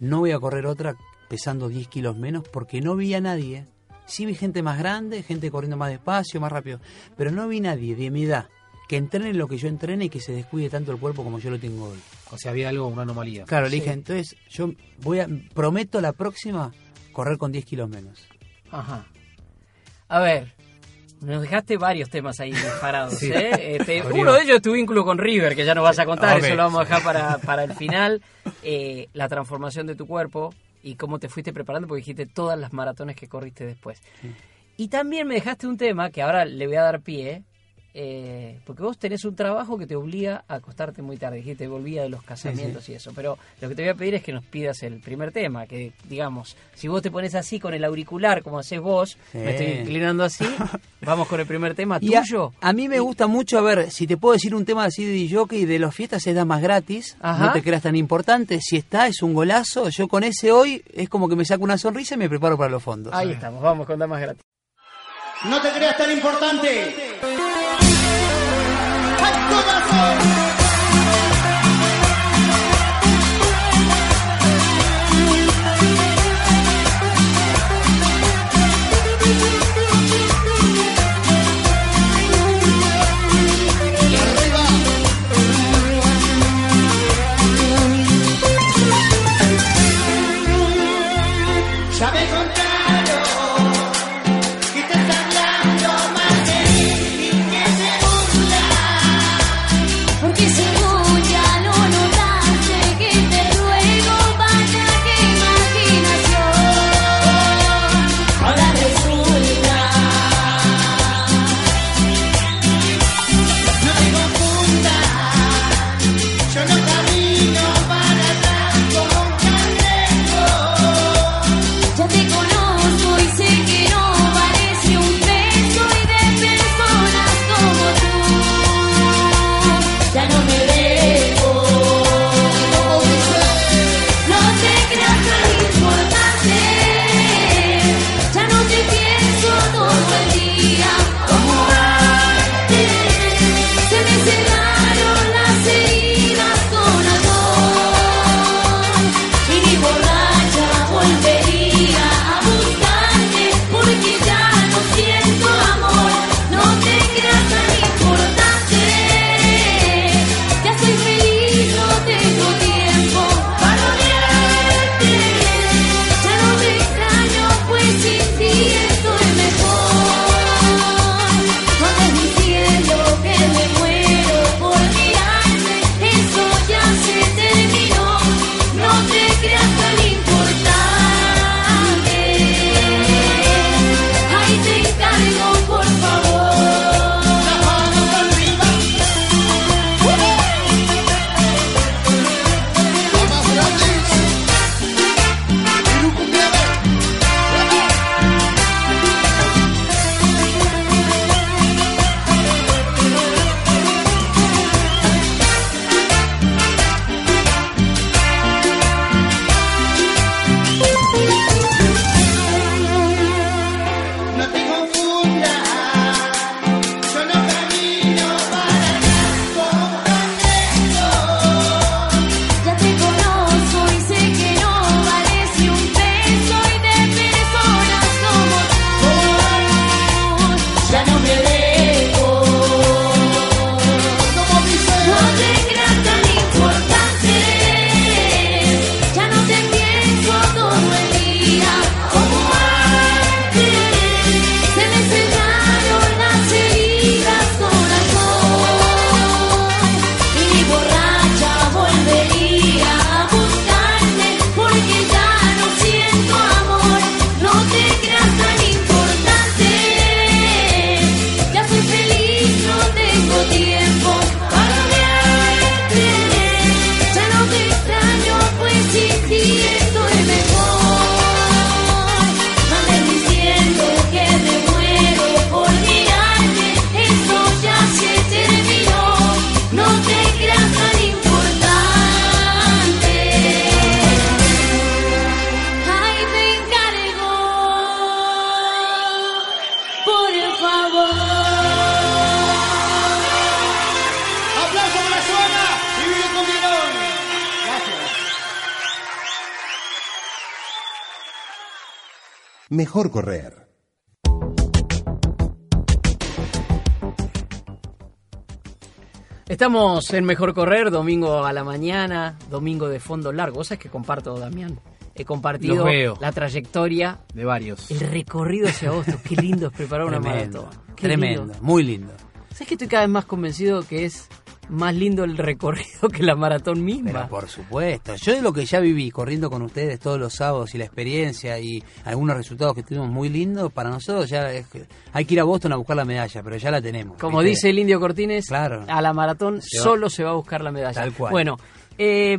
No 0.00 0.20
voy 0.20 0.30
a 0.32 0.38
correr 0.40 0.64
otra 0.66 0.96
pesando 1.28 1.68
10 1.68 1.88
kilos 1.88 2.16
menos 2.16 2.44
porque 2.48 2.80
no 2.80 2.96
vi 2.96 3.12
a 3.12 3.20
nadie. 3.20 3.66
Sí 4.06 4.24
vi 4.24 4.34
gente 4.34 4.62
más 4.62 4.78
grande, 4.78 5.22
gente 5.22 5.50
corriendo 5.50 5.76
más 5.76 5.90
despacio, 5.90 6.40
más 6.40 6.52
rápido, 6.52 6.80
pero 7.16 7.30
no 7.30 7.48
vi 7.48 7.60
nadie 7.60 7.96
de 7.96 8.10
mi 8.10 8.24
edad 8.24 8.48
que 8.86 8.96
entrene 8.96 9.34
lo 9.34 9.48
que 9.48 9.58
yo 9.58 9.68
entrene 9.68 10.04
y 10.04 10.08
que 10.08 10.20
se 10.20 10.32
descuide 10.32 10.70
tanto 10.70 10.92
el 10.92 10.98
cuerpo 10.98 11.24
como 11.24 11.38
yo 11.38 11.50
lo 11.50 11.58
tengo 11.58 11.86
hoy. 11.86 11.98
O 12.30 12.38
sea, 12.38 12.52
había 12.52 12.68
algo, 12.68 12.86
una 12.86 13.02
anomalía. 13.02 13.44
Claro, 13.44 13.68
le 13.68 13.76
dije, 13.76 13.90
entonces 13.90 14.36
yo 14.48 14.70
voy 15.02 15.20
a, 15.20 15.28
prometo 15.54 16.00
la 16.00 16.12
próxima 16.12 16.72
correr 17.12 17.38
con 17.38 17.50
10 17.50 17.64
kilos 17.64 17.88
menos. 17.88 18.28
Ajá. 18.70 19.06
A 20.08 20.20
ver, 20.20 20.52
nos 21.20 21.42
dejaste 21.42 21.76
varios 21.76 22.10
temas 22.10 22.38
ahí 22.38 22.52
disparados. 22.52 23.20
¿eh? 23.22 23.76
Este, 23.76 24.02
uno 24.12 24.32
de 24.34 24.42
ellos 24.42 24.56
es 24.56 24.62
tu 24.62 24.72
vínculo 24.72 25.04
con 25.04 25.18
River, 25.18 25.56
que 25.56 25.64
ya 25.64 25.74
nos 25.74 25.82
vas 25.82 25.98
a 25.98 26.06
contar, 26.06 26.38
eso 26.38 26.54
lo 26.54 26.62
vamos 26.62 26.80
a 26.80 26.84
dejar 26.84 27.02
para, 27.02 27.38
para 27.38 27.64
el 27.64 27.74
final. 27.76 28.22
Eh, 28.62 29.08
la 29.14 29.28
transformación 29.28 29.86
de 29.86 29.96
tu 29.96 30.06
cuerpo 30.06 30.54
y 30.82 30.96
cómo 30.96 31.18
te 31.18 31.28
fuiste 31.28 31.52
preparando, 31.52 31.88
porque 31.88 32.00
dijiste 32.00 32.26
todas 32.26 32.58
las 32.58 32.72
maratones 32.72 33.16
que 33.16 33.28
corriste 33.28 33.66
después. 33.66 34.00
Y 34.76 34.88
también 34.88 35.26
me 35.26 35.34
dejaste 35.34 35.66
un 35.66 35.76
tema 35.76 36.10
que 36.10 36.22
ahora 36.22 36.44
le 36.44 36.66
voy 36.66 36.76
a 36.76 36.82
dar 36.82 37.00
pie, 37.00 37.44
eh, 37.98 38.58
porque 38.66 38.82
vos 38.82 38.98
tenés 38.98 39.24
un 39.24 39.34
trabajo 39.34 39.78
que 39.78 39.86
te 39.86 39.96
obliga 39.96 40.44
a 40.48 40.56
acostarte 40.56 41.00
muy 41.00 41.16
tarde, 41.16 41.38
dijiste, 41.38 41.66
volvía 41.66 42.02
de 42.02 42.10
los 42.10 42.22
casamientos 42.22 42.86
y 42.90 42.92
eso, 42.92 43.12
pero 43.14 43.38
lo 43.58 43.70
que 43.70 43.74
te 43.74 43.80
voy 43.80 43.88
a 43.88 43.94
pedir 43.94 44.16
es 44.16 44.22
que 44.22 44.34
nos 44.34 44.44
pidas 44.44 44.82
el 44.82 45.00
primer 45.00 45.32
tema, 45.32 45.66
que 45.66 45.94
digamos, 46.04 46.58
si 46.74 46.88
vos 46.88 47.00
te 47.00 47.10
pones 47.10 47.34
así 47.34 47.58
con 47.58 47.72
el 47.72 47.82
auricular, 47.84 48.42
como 48.42 48.58
haces 48.58 48.82
vos, 48.82 49.16
me 49.32 49.52
estoy 49.52 49.80
inclinando 49.80 50.24
así, 50.24 50.44
vamos 51.00 51.26
con 51.26 51.40
el 51.40 51.46
primer 51.46 51.74
tema 51.74 51.98
tuyo. 51.98 52.52
A, 52.60 52.74
mí 52.74 52.86
me 52.86 53.00
gusta 53.00 53.28
mucho, 53.28 53.58
a 53.58 53.62
ver, 53.62 53.90
si 53.90 54.06
te 54.06 54.18
puedo 54.18 54.34
decir 54.34 54.54
un 54.54 54.66
tema 54.66 54.84
así 54.84 55.06
de 55.06 55.34
jockey 55.34 55.64
de 55.64 55.78
los 55.78 55.94
fiestas 55.94 56.22
se 56.22 56.34
da 56.34 56.44
más 56.44 56.60
gratis, 56.60 57.16
no 57.22 57.50
te 57.52 57.62
creas 57.62 57.82
tan 57.82 57.96
importante, 57.96 58.60
si 58.60 58.76
está 58.76 59.06
es 59.06 59.22
un 59.22 59.32
golazo, 59.32 59.88
yo 59.88 60.06
con 60.06 60.22
ese 60.22 60.52
hoy 60.52 60.84
es 60.92 61.08
como 61.08 61.30
que 61.30 61.36
me 61.36 61.46
saco 61.46 61.64
una 61.64 61.78
sonrisa 61.78 62.16
y 62.16 62.18
me 62.18 62.28
preparo 62.28 62.58
para 62.58 62.70
los 62.70 62.82
fondos. 62.82 63.14
Ahí 63.14 63.30
estamos, 63.30 63.62
vamos 63.62 63.86
con 63.86 63.98
damas 63.98 64.20
gratis. 64.20 64.42
No 65.44 65.62
te 65.62 65.70
creas 65.70 65.96
tan 65.96 66.10
importante. 66.10 67.05
Thank 69.96 70.40
you. 70.40 70.45
Mejor 302.76 303.10
correr. 303.10 303.52
Estamos 309.48 310.12
en 310.12 310.24
Mejor 310.24 310.54
Correr, 310.54 310.90
domingo 310.90 311.44
a 311.44 311.52
la 311.52 311.62
mañana, 311.62 312.36
domingo 312.50 312.88
de 312.88 312.98
fondo 312.98 313.32
largo. 313.32 313.62
¿Sabes 313.62 313.78
que 313.80 313.88
comparto, 313.88 314.36
Damián? 314.38 314.80
He 315.14 315.24
compartido 315.24 315.86
la 316.20 316.32
trayectoria, 316.32 317.20
De 317.32 317.44
varios. 317.44 317.90
el 317.90 318.00
recorrido 318.00 318.68
hacia 318.68 318.88
agosto. 318.90 319.12
Qué 319.26 319.36
lindo 319.36 319.68
es 319.68 319.72
preparar 319.72 320.06
una 320.06 320.20
Tremendo, 320.20 320.64
maratón. 320.64 320.94
Tremendo, 320.96 321.44
lindo. 321.44 321.58
muy 321.62 321.82
lindo. 321.84 322.12
¿Sabes 322.50 322.68
que 322.68 322.74
estoy 322.74 322.88
cada 322.88 323.04
vez 323.04 323.10
más 323.10 323.24
convencido 323.24 323.82
que 323.86 324.04
es 324.04 324.28
más 324.68 324.94
lindo 324.94 325.24
el 325.24 325.36
recorrido 325.36 326.08
que 326.12 326.22
la 326.22 326.34
maratón 326.34 326.84
misma? 326.84 327.12
Pero 327.12 327.28
por 327.28 327.48
supuesto, 327.48 328.14
yo 328.16 328.34
de 328.34 328.42
lo 328.42 328.52
que 328.52 328.64
ya 328.66 328.80
viví 328.80 329.10
corriendo 329.10 329.48
con 329.50 329.62
ustedes 329.62 329.98
todos 330.00 330.18
los 330.18 330.34
sábados 330.34 330.74
y 330.74 330.78
la 330.78 330.84
experiencia 330.84 331.58
y 331.58 331.82
algunos 332.04 332.36
resultados 332.36 332.74
que 332.74 332.82
tuvimos 332.82 333.08
muy 333.08 333.28
lindos, 333.28 333.72
para 333.72 333.90
nosotros 333.90 334.28
ya 334.28 334.52
es 334.52 334.66
que 334.68 334.84
hay 335.12 335.24
que 335.24 335.34
ir 335.34 335.40
a 335.40 335.44
Boston 335.44 335.72
a 335.72 335.76
buscar 335.76 335.96
la 335.96 336.04
medalla, 336.04 336.42
pero 336.42 336.56
ya 336.56 336.70
la 336.70 336.80
tenemos. 336.82 337.18
Como 337.18 337.38
¿viste? 337.38 337.50
dice 337.50 337.70
el 337.70 337.78
Indio 337.78 338.00
Cortines, 338.00 338.46
Claro. 338.48 338.84
a 338.88 339.00
la 339.02 339.12
maratón 339.12 339.60
Se 339.62 339.78
solo 339.78 340.10
se 340.10 340.24
va 340.24 340.30
a 340.30 340.34
buscar 340.34 340.62
la 340.62 340.72
medalla. 340.72 341.00
Tal 341.00 341.12
cual. 341.12 341.32
Bueno, 341.32 341.56
eh, 341.98 342.36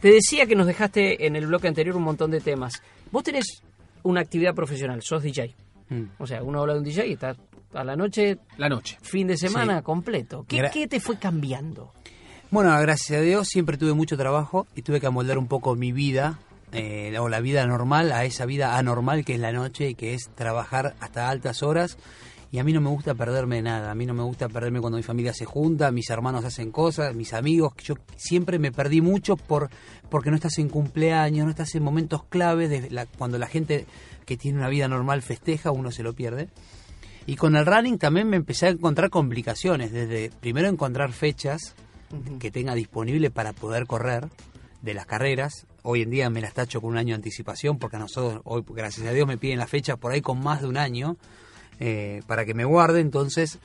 te 0.00 0.08
decía 0.10 0.46
que 0.46 0.54
nos 0.56 0.66
dejaste 0.66 1.26
en 1.26 1.36
el 1.36 1.46
bloque 1.46 1.68
anterior 1.68 1.96
un 1.96 2.02
montón 2.04 2.30
de 2.30 2.40
temas. 2.40 2.82
Vos 3.10 3.22
tenés 3.24 3.62
una 4.02 4.20
actividad 4.20 4.54
profesional, 4.54 5.02
sos 5.02 5.22
DJ. 5.22 5.54
Mm. 5.88 6.04
O 6.18 6.26
sea, 6.26 6.42
uno 6.42 6.60
habla 6.60 6.74
de 6.74 6.78
un 6.78 6.84
DJ 6.84 7.06
y 7.08 7.12
está 7.14 7.34
a 7.72 7.84
la 7.84 7.96
noche, 7.96 8.38
La 8.58 8.68
noche. 8.68 8.98
fin 9.02 9.26
de 9.28 9.36
semana 9.36 9.82
completo. 9.82 10.44
¿Qué, 10.48 10.58
Gra- 10.58 10.70
qué 10.70 10.86
te 10.88 11.00
fue 11.00 11.18
cambiando? 11.18 11.92
Bueno, 12.50 12.76
gracias 12.80 13.18
a 13.20 13.22
Dios 13.22 13.48
siempre 13.48 13.76
tuve 13.78 13.92
mucho 13.94 14.16
trabajo 14.16 14.66
y 14.74 14.82
tuve 14.82 15.00
que 15.00 15.06
amoldar 15.06 15.38
un 15.38 15.46
poco 15.46 15.76
mi 15.76 15.92
vida 15.92 16.38
eh, 16.72 17.16
o 17.18 17.28
la 17.28 17.40
vida 17.40 17.64
normal 17.66 18.10
a 18.12 18.24
esa 18.24 18.44
vida 18.46 18.76
anormal 18.76 19.24
que 19.24 19.34
es 19.34 19.40
la 19.40 19.52
noche 19.52 19.90
y 19.90 19.94
que 19.94 20.14
es 20.14 20.30
trabajar 20.34 20.94
hasta 21.00 21.28
altas 21.28 21.62
horas. 21.62 21.96
Y 22.52 22.58
a 22.58 22.64
mí 22.64 22.72
no 22.72 22.80
me 22.80 22.90
gusta 22.90 23.14
perderme 23.14 23.56
de 23.56 23.62
nada, 23.62 23.92
a 23.92 23.94
mí 23.94 24.06
no 24.06 24.14
me 24.14 24.24
gusta 24.24 24.48
perderme 24.48 24.80
cuando 24.80 24.96
mi 24.96 25.04
familia 25.04 25.32
se 25.32 25.44
junta, 25.44 25.92
mis 25.92 26.10
hermanos 26.10 26.44
hacen 26.44 26.72
cosas, 26.72 27.14
mis 27.14 27.32
amigos, 27.32 27.74
yo 27.84 27.94
siempre 28.16 28.58
me 28.58 28.72
perdí 28.72 29.00
mucho 29.00 29.36
por 29.36 29.70
porque 30.08 30.30
no 30.30 30.34
estás 30.36 30.58
en 30.58 30.68
cumpleaños, 30.68 31.44
no 31.44 31.50
estás 31.50 31.72
en 31.76 31.84
momentos 31.84 32.24
claves, 32.24 32.68
de 32.68 32.90
la- 32.90 33.06
cuando 33.06 33.38
la 33.38 33.46
gente 33.46 33.86
que 34.26 34.36
tiene 34.36 34.58
una 34.58 34.68
vida 34.68 34.88
normal 34.88 35.22
festeja, 35.22 35.70
uno 35.70 35.92
se 35.92 36.02
lo 36.02 36.12
pierde. 36.12 36.48
Y 37.26 37.36
con 37.36 37.56
el 37.56 37.66
running 37.66 37.98
también 37.98 38.28
me 38.28 38.36
empecé 38.36 38.66
a 38.66 38.70
encontrar 38.70 39.10
complicaciones, 39.10 39.92
desde 39.92 40.30
primero 40.40 40.68
encontrar 40.68 41.12
fechas 41.12 41.74
que 42.38 42.50
tenga 42.50 42.74
disponible 42.74 43.30
para 43.30 43.52
poder 43.52 43.86
correr 43.86 44.28
de 44.82 44.94
las 44.94 45.06
carreras. 45.06 45.66
Hoy 45.82 46.02
en 46.02 46.10
día 46.10 46.30
me 46.30 46.40
las 46.40 46.54
tacho 46.54 46.80
con 46.80 46.90
un 46.90 46.98
año 46.98 47.08
de 47.08 47.16
anticipación 47.16 47.78
porque 47.78 47.96
a 47.96 48.00
nosotros, 48.00 48.42
hoy 48.44 48.64
gracias 48.68 49.06
a 49.06 49.12
Dios, 49.12 49.26
me 49.26 49.38
piden 49.38 49.58
las 49.58 49.70
fechas 49.70 49.96
por 49.96 50.12
ahí 50.12 50.20
con 50.20 50.42
más 50.42 50.62
de 50.62 50.68
un 50.68 50.76
año 50.76 51.16
eh, 51.78 52.22
para 52.26 52.44
que 52.44 52.54
me 52.54 52.64
guarde. 52.64 53.00
Entonces 53.00 53.58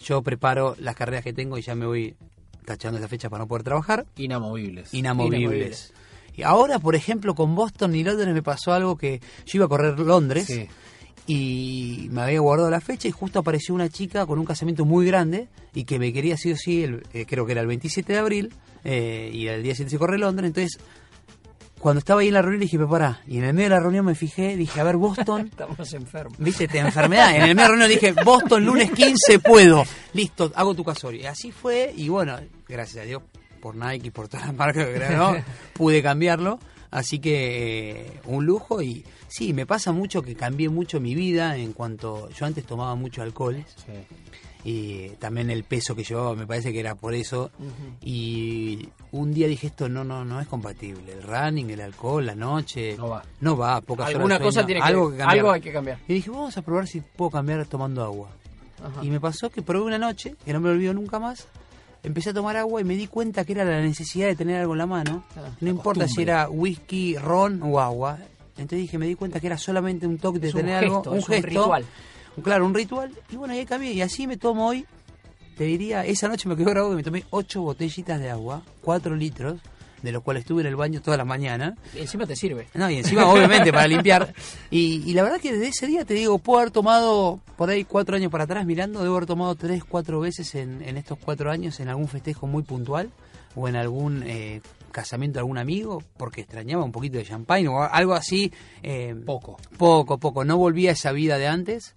yo 0.00 0.22
preparo 0.22 0.74
las 0.78 0.96
carreras 0.96 1.24
que 1.24 1.32
tengo 1.32 1.58
y 1.58 1.62
ya 1.62 1.74
me 1.74 1.86
voy 1.86 2.16
tachando 2.64 2.98
esa 2.98 3.08
fecha 3.08 3.30
para 3.30 3.44
no 3.44 3.48
poder 3.48 3.62
trabajar. 3.62 4.06
Inamovibles. 4.16 4.92
Inamovibles. 4.92 5.40
Inamovibles. 5.40 5.92
Y 6.34 6.42
ahora, 6.42 6.78
por 6.78 6.94
ejemplo, 6.94 7.34
con 7.34 7.54
Boston 7.54 7.94
y 7.94 8.04
Londres 8.04 8.32
me 8.32 8.42
pasó 8.42 8.72
algo 8.72 8.96
que 8.96 9.20
yo 9.44 9.58
iba 9.58 9.66
a 9.66 9.68
correr 9.68 9.98
Londres 9.98 10.46
Sí. 10.46 10.68
Y 11.26 12.08
me 12.10 12.22
había 12.22 12.40
guardado 12.40 12.70
la 12.70 12.80
fecha 12.80 13.08
y 13.08 13.12
justo 13.12 13.38
apareció 13.38 13.74
una 13.74 13.88
chica 13.88 14.26
con 14.26 14.38
un 14.38 14.44
casamiento 14.44 14.84
muy 14.84 15.06
grande 15.06 15.48
y 15.74 15.84
que 15.84 15.98
me 15.98 16.12
quería 16.12 16.36
sí 16.36 16.52
o 16.52 16.56
sí, 16.56 16.82
el- 16.84 17.02
eh, 17.12 17.26
creo 17.28 17.46
que 17.46 17.52
era 17.52 17.60
el 17.60 17.66
27 17.68 18.12
de 18.12 18.18
abril 18.18 18.54
eh, 18.84 19.30
y 19.32 19.46
el 19.46 19.62
día 19.62 19.72
siguiente 19.74 19.92
se 19.92 19.98
corre 19.98 20.18
Londres, 20.18 20.48
entonces 20.48 20.78
cuando 21.78 21.98
estaba 21.98 22.20
ahí 22.20 22.28
en 22.28 22.34
la 22.34 22.42
reunión 22.42 22.60
dije, 22.60 22.76
pero 22.76 22.88
pará, 22.88 23.20
y 23.26 23.38
en 23.38 23.44
el 23.44 23.54
medio 23.54 23.68
de 23.68 23.74
la 23.74 23.80
reunión 23.80 24.04
me 24.06 24.14
fijé, 24.14 24.56
dije, 24.56 24.80
a 24.80 24.84
ver, 24.84 24.96
Boston, 24.96 25.46
Estamos 25.50 25.92
enfermos. 25.94 26.38
viste, 26.38 26.64
esta 26.64 26.78
enfermedad, 26.78 27.30
en 27.34 27.42
el 27.42 27.54
medio 27.54 27.54
de 27.54 27.62
la 27.62 27.68
reunión 27.68 27.88
dije, 27.88 28.12
Boston 28.24 28.64
lunes 28.64 28.90
15 28.92 29.38
puedo, 29.40 29.84
listo, 30.12 30.52
hago 30.54 30.74
tu 30.74 30.84
casorio. 30.84 31.22
Y 31.22 31.26
así 31.26 31.50
fue 31.50 31.92
y 31.96 32.08
bueno, 32.08 32.36
gracias 32.68 33.02
a 33.04 33.06
Dios 33.06 33.22
por 33.60 33.74
Nike 33.74 34.08
y 34.08 34.10
por 34.10 34.28
todas 34.28 34.46
las 34.46 34.54
marcas 34.56 34.86
que 34.86 34.94
crearon, 34.94 35.38
pude 35.74 36.02
cambiarlo. 36.02 36.60
Así 36.92 37.18
que 37.18 37.90
eh, 38.02 38.20
un 38.26 38.44
lujo 38.46 38.80
y 38.82 39.04
sí, 39.26 39.52
me 39.52 39.66
pasa 39.66 39.90
mucho 39.92 40.22
que 40.22 40.36
cambié 40.36 40.68
mucho 40.68 41.00
mi 41.00 41.14
vida 41.16 41.56
en 41.56 41.72
cuanto 41.72 42.28
yo 42.30 42.46
antes 42.46 42.64
tomaba 42.64 42.94
mucho 42.94 43.22
alcohol 43.22 43.64
Sí. 43.66 43.92
y 44.64 45.08
también 45.18 45.50
el 45.50 45.64
peso 45.64 45.96
que 45.96 46.04
llevaba 46.04 46.34
me 46.36 46.46
parece 46.46 46.72
que 46.72 46.78
era 46.78 46.94
por 46.94 47.14
eso 47.14 47.50
y 48.00 48.88
un 49.10 49.32
día 49.34 49.48
dije 49.48 49.66
esto 49.68 49.88
no 49.88 50.04
no 50.04 50.24
no 50.24 50.40
es 50.40 50.46
compatible 50.46 51.12
el 51.12 51.22
running 51.22 51.70
el 51.70 51.80
alcohol 51.80 52.24
la 52.26 52.34
noche 52.34 52.94
No 52.96 53.08
va. 53.08 53.22
no 53.40 53.56
va 53.56 53.80
pocas 53.80 54.04
horas 54.06 54.16
Alguna 54.16 54.38
de 54.38 54.44
cosa 54.44 54.52
sueño, 54.60 54.66
tiene 54.66 54.80
que, 54.82 54.86
algo 54.86 55.10
que 55.10 55.16
cambiar. 55.16 55.38
algo 55.38 55.50
hay 55.52 55.60
que 55.60 55.72
cambiar. 55.72 55.98
y 56.06 56.14
dije 56.14 56.30
vamos 56.30 56.56
a 56.56 56.62
probar 56.62 56.86
si 56.86 57.00
puedo 57.00 57.30
cambiar 57.30 57.66
tomando 57.66 58.04
agua 58.04 58.28
Ajá. 58.84 59.04
y 59.04 59.10
me 59.10 59.18
pasó 59.18 59.50
que 59.50 59.62
probé 59.62 59.84
una 59.86 59.98
noche 59.98 60.36
que 60.44 60.52
no 60.52 60.60
me 60.60 60.68
olvido 60.70 60.92
nunca 60.94 61.18
más 61.18 61.48
empecé 62.02 62.30
a 62.30 62.34
tomar 62.34 62.56
agua 62.56 62.80
y 62.80 62.84
me 62.84 62.94
di 62.96 63.06
cuenta 63.06 63.44
que 63.44 63.52
era 63.52 63.64
la 63.64 63.80
necesidad 63.80 64.26
de 64.26 64.36
tener 64.36 64.60
algo 64.60 64.72
en 64.74 64.78
la 64.78 64.86
mano 64.86 65.24
Ah, 65.36 65.50
no 65.60 65.70
importa 65.70 66.08
si 66.08 66.22
era 66.22 66.48
whisky 66.50 67.16
ron 67.16 67.62
o 67.62 67.78
agua 67.80 68.18
entonces 68.56 68.80
dije 68.80 68.98
me 68.98 69.06
di 69.06 69.14
cuenta 69.14 69.40
que 69.40 69.46
era 69.46 69.56
solamente 69.58 70.06
un 70.06 70.18
toque 70.18 70.38
de 70.38 70.48
Es 70.48 70.54
un 70.54 70.60
tener 70.60 70.80
gesto, 70.80 70.96
algo 70.98 71.10
un 71.12 71.18
es 71.18 71.28
un 71.28 71.34
gesto 71.34 71.48
ritual. 71.48 71.84
Claro, 72.42 72.64
un 72.66 72.74
ritual. 72.74 73.10
Y 73.30 73.36
bueno, 73.36 73.52
ahí 73.54 73.66
cambié. 73.66 73.92
Y 73.92 74.00
así 74.00 74.26
me 74.26 74.36
tomo 74.38 74.66
hoy, 74.68 74.86
te 75.56 75.64
diría, 75.64 76.04
esa 76.04 76.28
noche 76.28 76.48
me 76.48 76.56
quedó 76.56 76.70
grabado 76.70 76.90
que 76.92 76.96
me 76.96 77.02
tomé 77.02 77.24
ocho 77.30 77.60
botellitas 77.62 78.18
de 78.20 78.30
agua, 78.30 78.62
cuatro 78.82 79.14
litros, 79.14 79.60
de 80.02 80.12
los 80.12 80.22
cuales 80.22 80.42
estuve 80.42 80.62
en 80.62 80.66
el 80.68 80.76
baño 80.76 81.00
toda 81.00 81.16
la 81.16 81.24
mañana. 81.24 81.76
Y 81.94 82.00
encima 82.00 82.26
te 82.26 82.36
sirve. 82.36 82.68
No, 82.74 82.90
y 82.90 82.96
encima, 82.98 83.26
obviamente, 83.30 83.72
para 83.72 83.86
limpiar. 83.88 84.34
Y, 84.70 85.02
y 85.08 85.14
la 85.14 85.22
verdad 85.22 85.40
que 85.40 85.52
desde 85.52 85.68
ese 85.68 85.86
día, 85.86 86.04
te 86.04 86.14
digo, 86.14 86.38
puedo 86.38 86.60
haber 86.60 86.72
tomado, 86.72 87.40
por 87.56 87.70
ahí 87.70 87.84
cuatro 87.84 88.16
años 88.16 88.30
para 88.30 88.44
atrás, 88.44 88.66
mirando, 88.66 89.02
debo 89.02 89.16
haber 89.16 89.26
tomado 89.26 89.54
tres, 89.54 89.84
cuatro 89.84 90.20
veces 90.20 90.54
en, 90.54 90.82
en 90.82 90.96
estos 90.96 91.18
cuatro 91.18 91.50
años 91.50 91.78
en 91.80 91.88
algún 91.88 92.08
festejo 92.08 92.46
muy 92.46 92.62
puntual 92.62 93.10
o 93.54 93.68
en 93.68 93.76
algún 93.76 94.22
eh, 94.26 94.60
casamiento 94.90 95.34
de 95.36 95.40
algún 95.40 95.58
amigo, 95.58 96.02
porque 96.16 96.40
extrañaba 96.40 96.84
un 96.84 96.92
poquito 96.92 97.18
de 97.18 97.24
champagne 97.24 97.68
o 97.68 97.82
algo 97.82 98.14
así. 98.14 98.52
eh, 98.82 99.14
Poco. 99.26 99.58
poco, 99.76 100.18
poco. 100.18 100.44
No 100.44 100.56
volví 100.56 100.88
a 100.88 100.92
esa 100.92 101.12
vida 101.12 101.38
de 101.38 101.46
antes. 101.48 101.94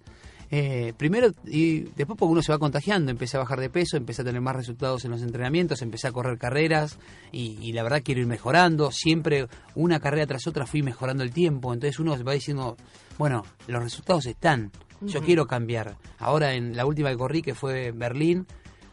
Eh, 0.50 0.92
primero 0.96 1.32
y 1.44 1.80
después 1.80 2.16
porque 2.18 2.32
uno 2.32 2.42
se 2.42 2.52
va 2.52 2.58
contagiando, 2.58 3.10
empecé 3.10 3.36
a 3.36 3.40
bajar 3.40 3.58
de 3.58 3.68
peso, 3.68 3.96
empecé 3.96 4.22
a 4.22 4.24
tener 4.24 4.40
más 4.40 4.54
resultados 4.54 5.04
en 5.04 5.10
los 5.10 5.22
entrenamientos, 5.22 5.82
empecé 5.82 6.06
a 6.06 6.12
correr 6.12 6.38
carreras 6.38 6.98
y, 7.32 7.58
y 7.60 7.72
la 7.72 7.82
verdad 7.82 8.02
quiero 8.04 8.20
ir 8.20 8.26
mejorando, 8.26 8.92
siempre 8.92 9.48
una 9.74 9.98
carrera 9.98 10.26
tras 10.26 10.46
otra 10.46 10.66
fui 10.66 10.82
mejorando 10.82 11.24
el 11.24 11.32
tiempo, 11.32 11.72
entonces 11.72 11.98
uno 11.98 12.16
va 12.24 12.32
diciendo, 12.32 12.76
bueno, 13.18 13.44
los 13.66 13.82
resultados 13.82 14.26
están, 14.26 14.70
yo 15.00 15.22
quiero 15.22 15.46
cambiar. 15.46 15.96
Ahora 16.18 16.54
en 16.54 16.76
la 16.76 16.86
última 16.86 17.10
que 17.10 17.16
corrí, 17.16 17.42
que 17.42 17.54
fue 17.54 17.92
Berlín, 17.92 18.46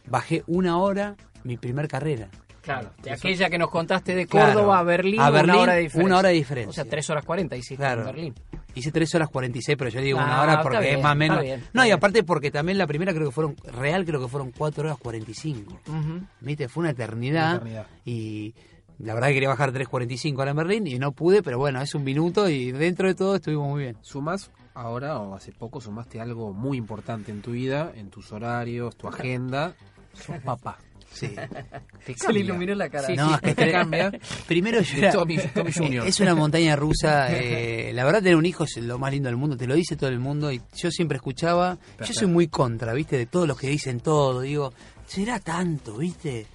bajé 0.07 0.43
una 0.47 0.77
hora 0.77 1.15
mi 1.43 1.57
primer 1.57 1.87
carrera. 1.87 2.29
Claro, 2.63 2.91
de 3.03 3.11
aquella 3.11 3.49
que 3.49 3.57
nos 3.57 3.69
contaste 3.69 4.15
de 4.15 4.25
Claro. 4.25 4.53
Córdoba 4.53 4.79
a 4.79 4.83
Berlín, 4.83 5.19
A 5.19 5.29
Berlín, 5.29 5.51
una 5.55 5.61
hora 5.63 5.73
de 5.73 5.81
diferencia. 5.81 6.05
una 6.07 6.17
hora 6.17 6.29
de 6.29 6.35
diferencia. 6.35 6.69
O 6.69 6.73
sea, 6.73 6.85
3 6.85 7.09
horas 7.09 7.25
40 7.25 7.55
hiciste 7.57 7.75
Claro. 7.75 8.01
en 8.01 8.07
Berlín. 8.07 8.33
Hice 8.73 8.91
3 8.91 9.13
horas 9.15 9.29
46, 9.29 9.77
pero 9.77 9.89
yo 9.89 9.99
digo 10.01 10.19
Ah, 10.19 10.23
una 10.23 10.41
hora 10.41 10.61
porque 10.63 10.79
bien, 10.79 10.95
es 10.97 11.03
más 11.03 11.11
o 11.11 11.15
menos. 11.15 11.37
está 11.39 11.43
bien, 11.43 11.63
no, 11.73 11.85
y 11.85 11.91
aparte 11.91 12.23
porque 12.23 12.49
también 12.51 12.77
la 12.77 12.87
primera 12.87 13.13
creo 13.13 13.27
que 13.27 13.31
fueron, 13.33 13.55
real 13.65 14.05
creo 14.05 14.21
que 14.21 14.27
fueron 14.29 14.51
4 14.51 14.85
horas 14.85 14.97
45. 14.97 15.73
Ujú. 15.87 16.21
¿Viste? 16.39 16.69
Fue 16.69 16.81
una 16.81 16.91
eternidad. 16.91 17.49
Una 17.49 17.55
eternidad. 17.57 17.87
Y 18.05 18.55
la 18.99 19.13
verdad 19.13 19.27
que 19.27 19.33
quería 19.33 19.49
bajar 19.49 19.73
3.45 19.73 20.39
ahora 20.39 20.51
en 20.51 20.57
Berlín 20.57 20.87
y 20.87 20.97
no 20.99 21.11
pude, 21.11 21.43
pero 21.43 21.59
bueno, 21.59 21.81
es 21.81 21.93
un 21.93 22.03
minuto 22.05 22.47
y 22.47 22.71
dentro 22.71 23.09
de 23.09 23.13
todo 23.15 23.35
estuvimos 23.35 23.67
muy 23.67 23.83
bien. 23.83 23.97
Sumas 24.01 24.49
ahora 24.73 25.19
o 25.19 25.35
hace 25.35 25.51
poco 25.51 25.81
sumaste 25.81 26.21
algo 26.21 26.53
muy 26.53 26.77
importante 26.77 27.29
en 27.31 27.41
tu 27.41 27.51
vida, 27.51 27.91
en 27.93 28.09
tus 28.09 28.31
horarios, 28.31 28.95
tu 28.95 29.07
agenda. 29.09 29.75
Sos 30.13 30.37
papá. 30.45 30.77
Sí. 31.13 31.29
Te 32.05 32.17
Se 32.17 32.33
le 32.33 32.39
iluminó 32.41 32.73
la 32.75 32.89
cara. 32.89 33.07
Sí, 33.07 33.13
No, 33.15 33.29
sí, 33.29 33.33
es 33.35 33.41
que 33.41 33.55
te 33.55 33.65
te- 33.65 33.71
cambia. 33.71 34.11
Primero 34.47 34.81
yo 34.81 34.93
De 34.93 34.99
era- 34.99 35.11
Tommy, 35.11 35.37
Tommy 35.37 35.71
Jr. 35.75 36.07
Es 36.07 36.19
una 36.19 36.35
montaña 36.35 36.75
rusa. 36.75 37.27
eh, 37.31 37.91
la 37.93 38.03
verdad, 38.03 38.19
tener 38.19 38.35
un 38.35 38.45
hijo 38.45 38.63
es 38.65 38.77
lo 38.77 38.97
más 38.99 39.11
lindo 39.11 39.27
del 39.29 39.37
mundo. 39.37 39.55
Te 39.55 39.67
lo 39.67 39.75
dice 39.75 39.95
todo 39.95 40.09
el 40.09 40.19
mundo. 40.19 40.51
Y 40.51 40.61
yo 40.75 40.91
siempre 40.91 41.17
escuchaba. 41.17 41.77
Yo 41.99 42.13
soy 42.13 42.27
muy 42.27 42.47
contra, 42.47 42.93
¿viste? 42.93 43.17
De 43.17 43.25
todos 43.27 43.47
los 43.47 43.57
que 43.57 43.67
dicen 43.69 43.99
todo. 43.99 44.41
Digo, 44.41 44.73
¿será 45.07 45.39
tanto, 45.39 45.97
viste? 45.97 46.47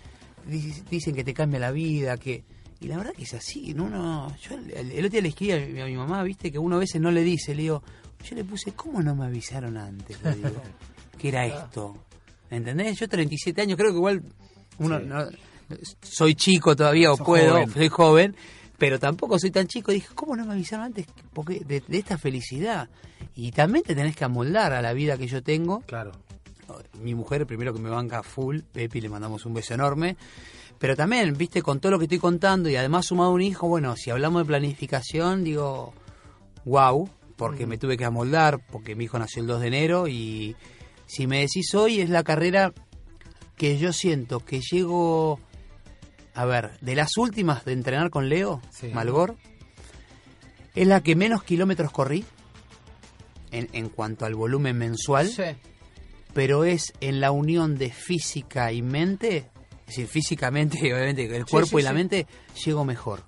Dic- 0.48 0.84
Dicen 0.90 1.14
que 1.14 1.24
te 1.24 1.32
cambia 1.32 1.60
la 1.60 1.70
vida, 1.70 2.16
que. 2.16 2.42
Y 2.80 2.86
la 2.88 2.96
verdad 2.96 3.12
que 3.12 3.22
es 3.24 3.34
así. 3.34 3.74
No, 3.74 3.88
no. 3.88 4.34
Yo 4.42 4.54
el, 4.56 4.70
el- 4.72 4.90
el 4.92 4.98
otro 5.04 5.10
día 5.12 5.22
le 5.22 5.28
escribí 5.28 5.52
a 5.52 5.58
mi, 5.66 5.80
a 5.80 5.86
mi 5.86 5.96
mamá, 5.96 6.22
¿viste? 6.22 6.50
Que 6.52 6.58
uno 6.58 6.76
a 6.76 6.78
veces 6.80 7.00
no 7.00 7.10
le 7.10 7.22
dice. 7.22 7.54
Le 7.54 7.62
digo, 7.62 7.82
yo 8.28 8.36
le 8.36 8.44
puse, 8.44 8.72
¿cómo 8.72 9.02
no 9.02 9.14
me 9.14 9.24
avisaron 9.26 9.76
antes? 9.76 10.20
Le 10.22 10.34
digo, 10.34 10.62
que 11.18 11.28
era 11.28 11.46
esto. 11.46 11.96
¿Entendés? 12.50 12.98
Yo 12.98 13.08
37 13.08 13.60
años, 13.62 13.76
creo 13.76 13.90
que 13.90 13.96
igual. 13.96 14.22
Uno, 14.78 14.98
Sí. 14.98 15.06
no- 15.06 15.26
soy 16.02 16.34
chico 16.34 16.74
todavía 16.74 17.12
o 17.12 17.16
Sos 17.16 17.26
puedo, 17.26 17.52
joven. 17.52 17.70
soy 17.72 17.88
joven, 17.88 18.36
pero 18.78 18.98
tampoco 18.98 19.38
soy 19.38 19.50
tan 19.50 19.66
chico. 19.66 19.92
Dije, 19.92 20.08
¿cómo 20.14 20.34
no 20.36 20.46
me 20.46 20.52
avisaron 20.54 20.86
antes 20.86 21.06
porque 21.32 21.60
de, 21.66 21.82
de 21.86 21.98
esta 21.98 22.16
felicidad? 22.18 22.88
Y 23.34 23.52
también 23.52 23.84
te 23.84 23.94
tenés 23.94 24.16
que 24.16 24.24
amoldar 24.24 24.72
a 24.72 24.80
la 24.82 24.92
vida 24.92 25.16
que 25.18 25.26
yo 25.26 25.42
tengo. 25.42 25.80
Claro. 25.86 26.12
Mi 27.02 27.14
mujer, 27.14 27.46
primero 27.46 27.72
que 27.72 27.80
me 27.80 27.88
banca 27.88 28.22
full, 28.22 28.60
Pepi, 28.72 29.00
le 29.00 29.08
mandamos 29.08 29.46
un 29.46 29.54
beso 29.54 29.74
enorme. 29.74 30.16
Pero 30.78 30.94
también, 30.96 31.36
viste, 31.36 31.60
con 31.62 31.80
todo 31.80 31.92
lo 31.92 31.98
que 31.98 32.04
estoy 32.04 32.18
contando 32.18 32.68
y 32.68 32.76
además 32.76 33.06
sumado 33.06 33.32
un 33.32 33.40
hijo, 33.42 33.66
bueno, 33.68 33.96
si 33.96 34.10
hablamos 34.10 34.42
de 34.42 34.46
planificación, 34.46 35.42
digo, 35.44 35.92
wow, 36.64 37.08
porque 37.36 37.66
me 37.66 37.78
tuve 37.78 37.96
que 37.96 38.04
amoldar, 38.04 38.60
porque 38.70 38.94
mi 38.94 39.04
hijo 39.04 39.18
nació 39.18 39.42
el 39.42 39.48
2 39.48 39.60
de 39.60 39.66
enero 39.66 40.08
y 40.08 40.56
si 41.06 41.26
me 41.26 41.40
decís 41.40 41.74
hoy 41.74 42.00
es 42.00 42.10
la 42.10 42.22
carrera 42.22 42.72
que 43.58 43.76
yo 43.78 43.92
siento 43.92 44.40
que 44.44 44.60
llego, 44.60 45.40
a 46.34 46.44
ver, 46.44 46.78
de 46.80 46.94
las 46.94 47.16
últimas 47.16 47.64
de 47.64 47.72
entrenar 47.72 48.10
con 48.10 48.28
Leo, 48.28 48.62
Sí. 48.70 48.88
Malgor, 48.88 49.36
es 50.74 50.86
la 50.86 51.02
que 51.02 51.16
menos 51.16 51.42
kilómetros 51.42 51.90
corrí 51.90 52.24
en, 53.50 53.68
en 53.72 53.88
cuanto 53.88 54.24
al 54.26 54.34
volumen 54.34 54.78
mensual, 54.78 55.28
Sí. 55.28 55.42
pero 56.34 56.64
es 56.64 56.92
en 57.00 57.20
la 57.20 57.32
unión 57.32 57.76
de 57.76 57.90
física 57.90 58.72
y 58.72 58.82
mente, 58.82 59.50
es 59.80 59.86
decir, 59.96 60.06
físicamente, 60.06 60.78
obviamente, 60.94 61.24
el 61.36 61.46
cuerpo 61.46 61.78
sí, 61.78 61.80
y 61.80 61.82
la 61.82 61.92
mente, 61.92 62.26
llego 62.64 62.84
mejor. 62.84 63.24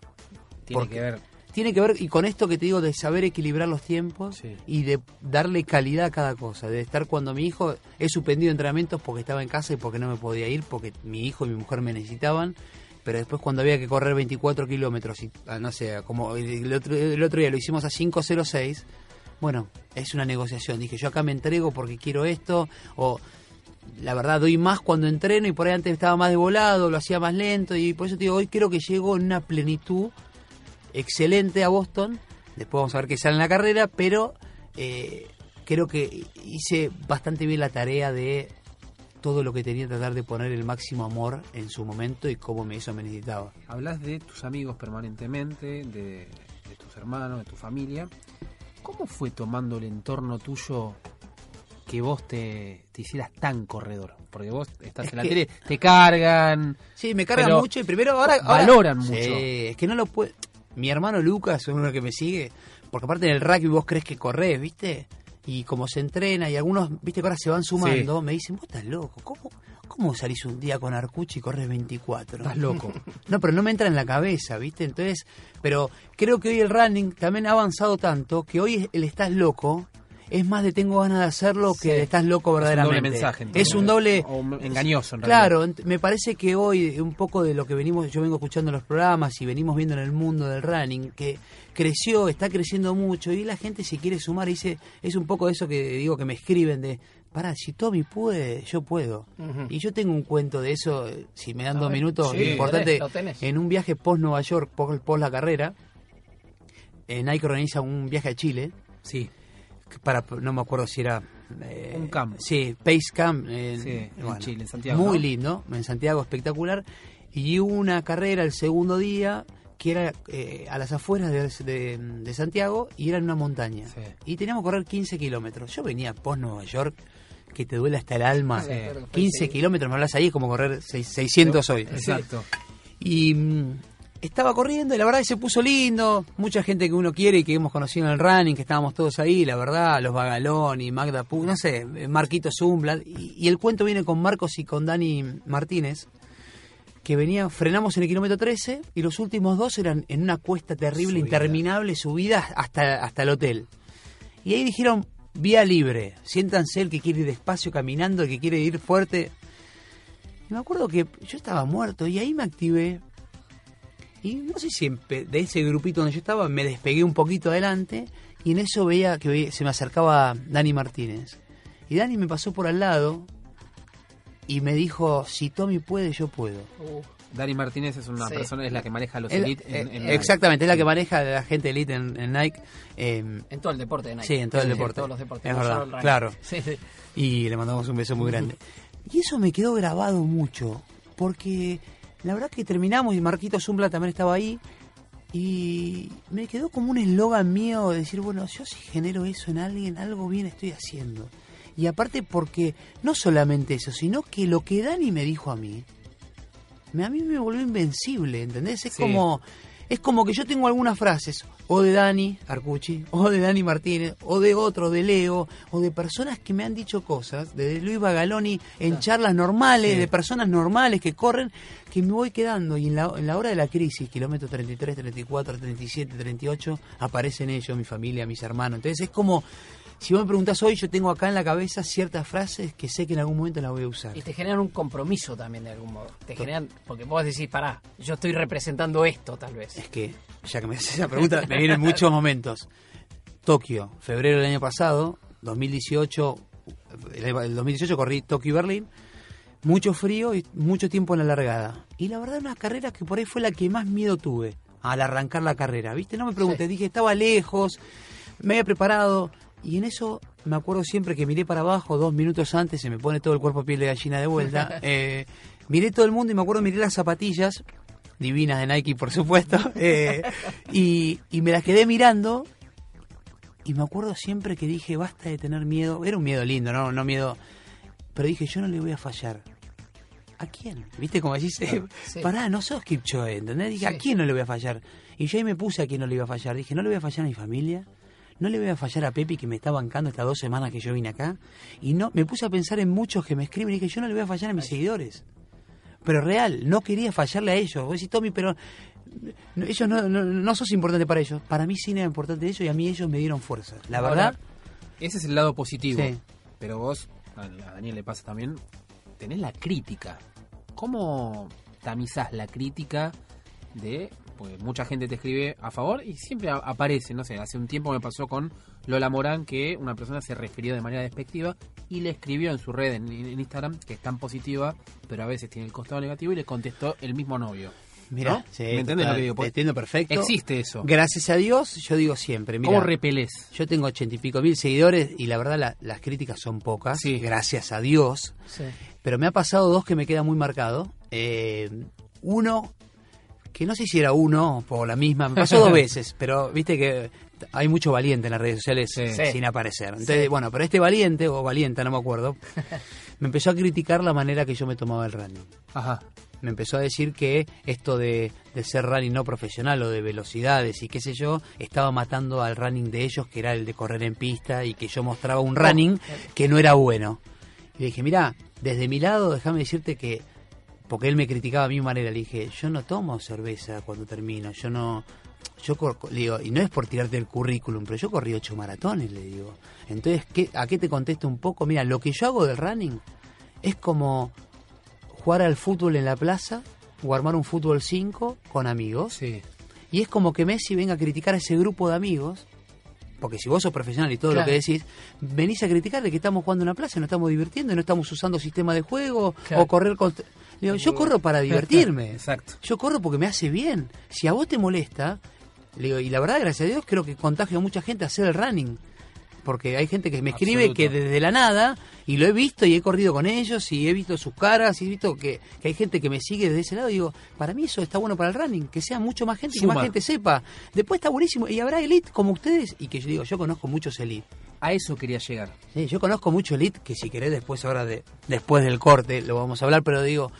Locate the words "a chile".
108.29-108.73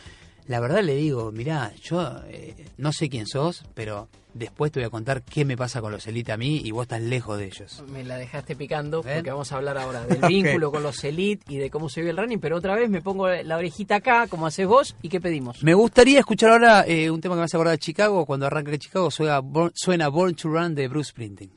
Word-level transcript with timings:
la 0.47 0.59
verdad 0.59 0.83
le 0.83 0.95
digo, 0.95 1.31
mirá, 1.31 1.71
yo 1.81 2.21
eh, 2.27 2.55
no 2.77 2.91
sé 2.93 3.09
quién 3.09 3.25
sos, 3.27 3.63
pero 3.73 4.09
después 4.33 4.71
te 4.71 4.79
voy 4.79 4.87
a 4.87 4.89
contar 4.89 5.23
qué 5.23 5.43
me 5.43 5.57
pasa 5.57 5.81
con 5.81 5.91
los 5.91 6.07
Elite 6.07 6.31
a 6.31 6.37
mí 6.37 6.61
y 6.63 6.71
vos 6.71 6.83
estás 6.83 7.01
lejos 7.01 7.37
de 7.37 7.45
ellos. 7.47 7.83
Me 7.91 8.03
la 8.03 8.15
dejaste 8.17 8.55
picando 8.55 9.01
¿Ven? 9.01 9.15
porque 9.17 9.31
vamos 9.31 9.51
a 9.51 9.57
hablar 9.57 9.77
ahora 9.77 10.05
del 10.05 10.21
vínculo 10.27 10.71
con 10.71 10.83
los 10.83 11.03
elite 11.03 11.43
y 11.51 11.57
de 11.57 11.69
cómo 11.69 11.89
se 11.89 12.01
vive 12.01 12.11
el 12.11 12.17
running, 12.17 12.39
pero 12.39 12.57
otra 12.57 12.75
vez 12.75 12.89
me 12.89 13.01
pongo 13.01 13.27
la 13.27 13.57
orejita 13.57 13.95
acá, 13.97 14.27
como 14.27 14.45
haces 14.47 14.67
vos, 14.67 14.95
y 15.01 15.09
qué 15.09 15.19
pedimos. 15.19 15.63
Me 15.63 15.73
gustaría 15.73 16.19
escuchar 16.19 16.51
ahora 16.51 16.85
eh, 16.87 17.09
un 17.11 17.19
tema 17.21 17.35
que 17.35 17.39
me 17.39 17.45
hace 17.45 17.57
acordar 17.57 17.73
de 17.73 17.79
Chicago, 17.79 18.25
cuando 18.25 18.45
arranca 18.45 18.71
de 18.71 18.79
Chicago 18.79 19.09
suena, 19.11 19.39
Born- 19.41 19.71
suena 19.75 20.07
Born 20.09 20.35
to 20.35 20.47
Run 20.49 20.75
de 20.75 20.87
Bruce 20.87 21.09
Springsteen. 21.11 21.51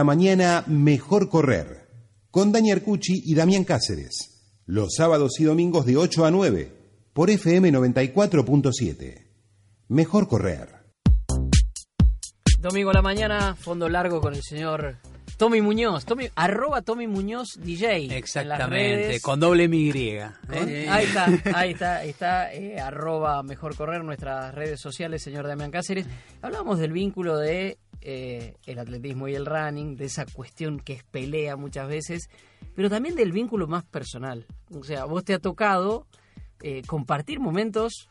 La 0.00 0.04
mañana 0.04 0.64
mejor 0.66 1.28
correr. 1.28 1.86
Con 2.30 2.52
Dani 2.52 2.72
Arcucci 2.72 3.22
y 3.22 3.34
Damián 3.34 3.64
Cáceres. 3.64 4.62
Los 4.64 4.94
sábados 4.94 5.38
y 5.40 5.44
domingos 5.44 5.84
de 5.84 5.98
8 5.98 6.24
a 6.24 6.30
9 6.30 6.72
por 7.12 7.28
FM 7.28 7.70
94.7. 7.70 9.26
Mejor 9.88 10.26
correr. 10.26 10.70
Domingo 12.60 12.88
a 12.88 12.94
la 12.94 13.02
mañana, 13.02 13.54
fondo 13.56 13.90
largo 13.90 14.22
con 14.22 14.34
el 14.34 14.42
señor 14.42 14.96
Tommy 15.36 15.60
Muñoz. 15.60 16.06
Tommy, 16.06 16.28
arroba 16.34 16.80
Tommy 16.80 17.06
Muñoz 17.06 17.58
DJ. 17.62 18.16
Exactamente, 18.16 19.20
con 19.20 19.38
doble 19.38 19.64
M 19.64 19.76
Y. 19.76 19.90
¿eh? 19.90 20.86
Ahí 20.88 21.04
está, 21.04 21.26
ahí 21.54 21.70
está, 21.72 21.96
ahí 21.96 22.08
está, 22.08 22.54
eh, 22.54 22.80
arroba 22.80 23.42
mejor 23.42 23.76
correr 23.76 24.02
nuestras 24.02 24.54
redes 24.54 24.80
sociales, 24.80 25.22
señor 25.22 25.46
Damián 25.46 25.70
Cáceres. 25.70 26.06
Hablamos 26.40 26.78
del 26.78 26.92
vínculo 26.92 27.36
de 27.36 27.76
eh, 28.02 28.54
el 28.66 28.78
atletismo 28.78 29.28
y 29.28 29.34
el 29.34 29.46
running, 29.46 29.96
de 29.96 30.06
esa 30.06 30.26
cuestión 30.26 30.80
que 30.80 30.94
es 30.94 31.04
pelea 31.04 31.56
muchas 31.56 31.88
veces, 31.88 32.30
pero 32.74 32.88
también 32.88 33.14
del 33.14 33.32
vínculo 33.32 33.66
más 33.66 33.84
personal. 33.84 34.46
O 34.74 34.84
sea, 34.84 35.04
vos 35.04 35.24
te 35.24 35.34
ha 35.34 35.38
tocado 35.38 36.06
eh, 36.62 36.82
compartir 36.86 37.40
momentos 37.40 38.08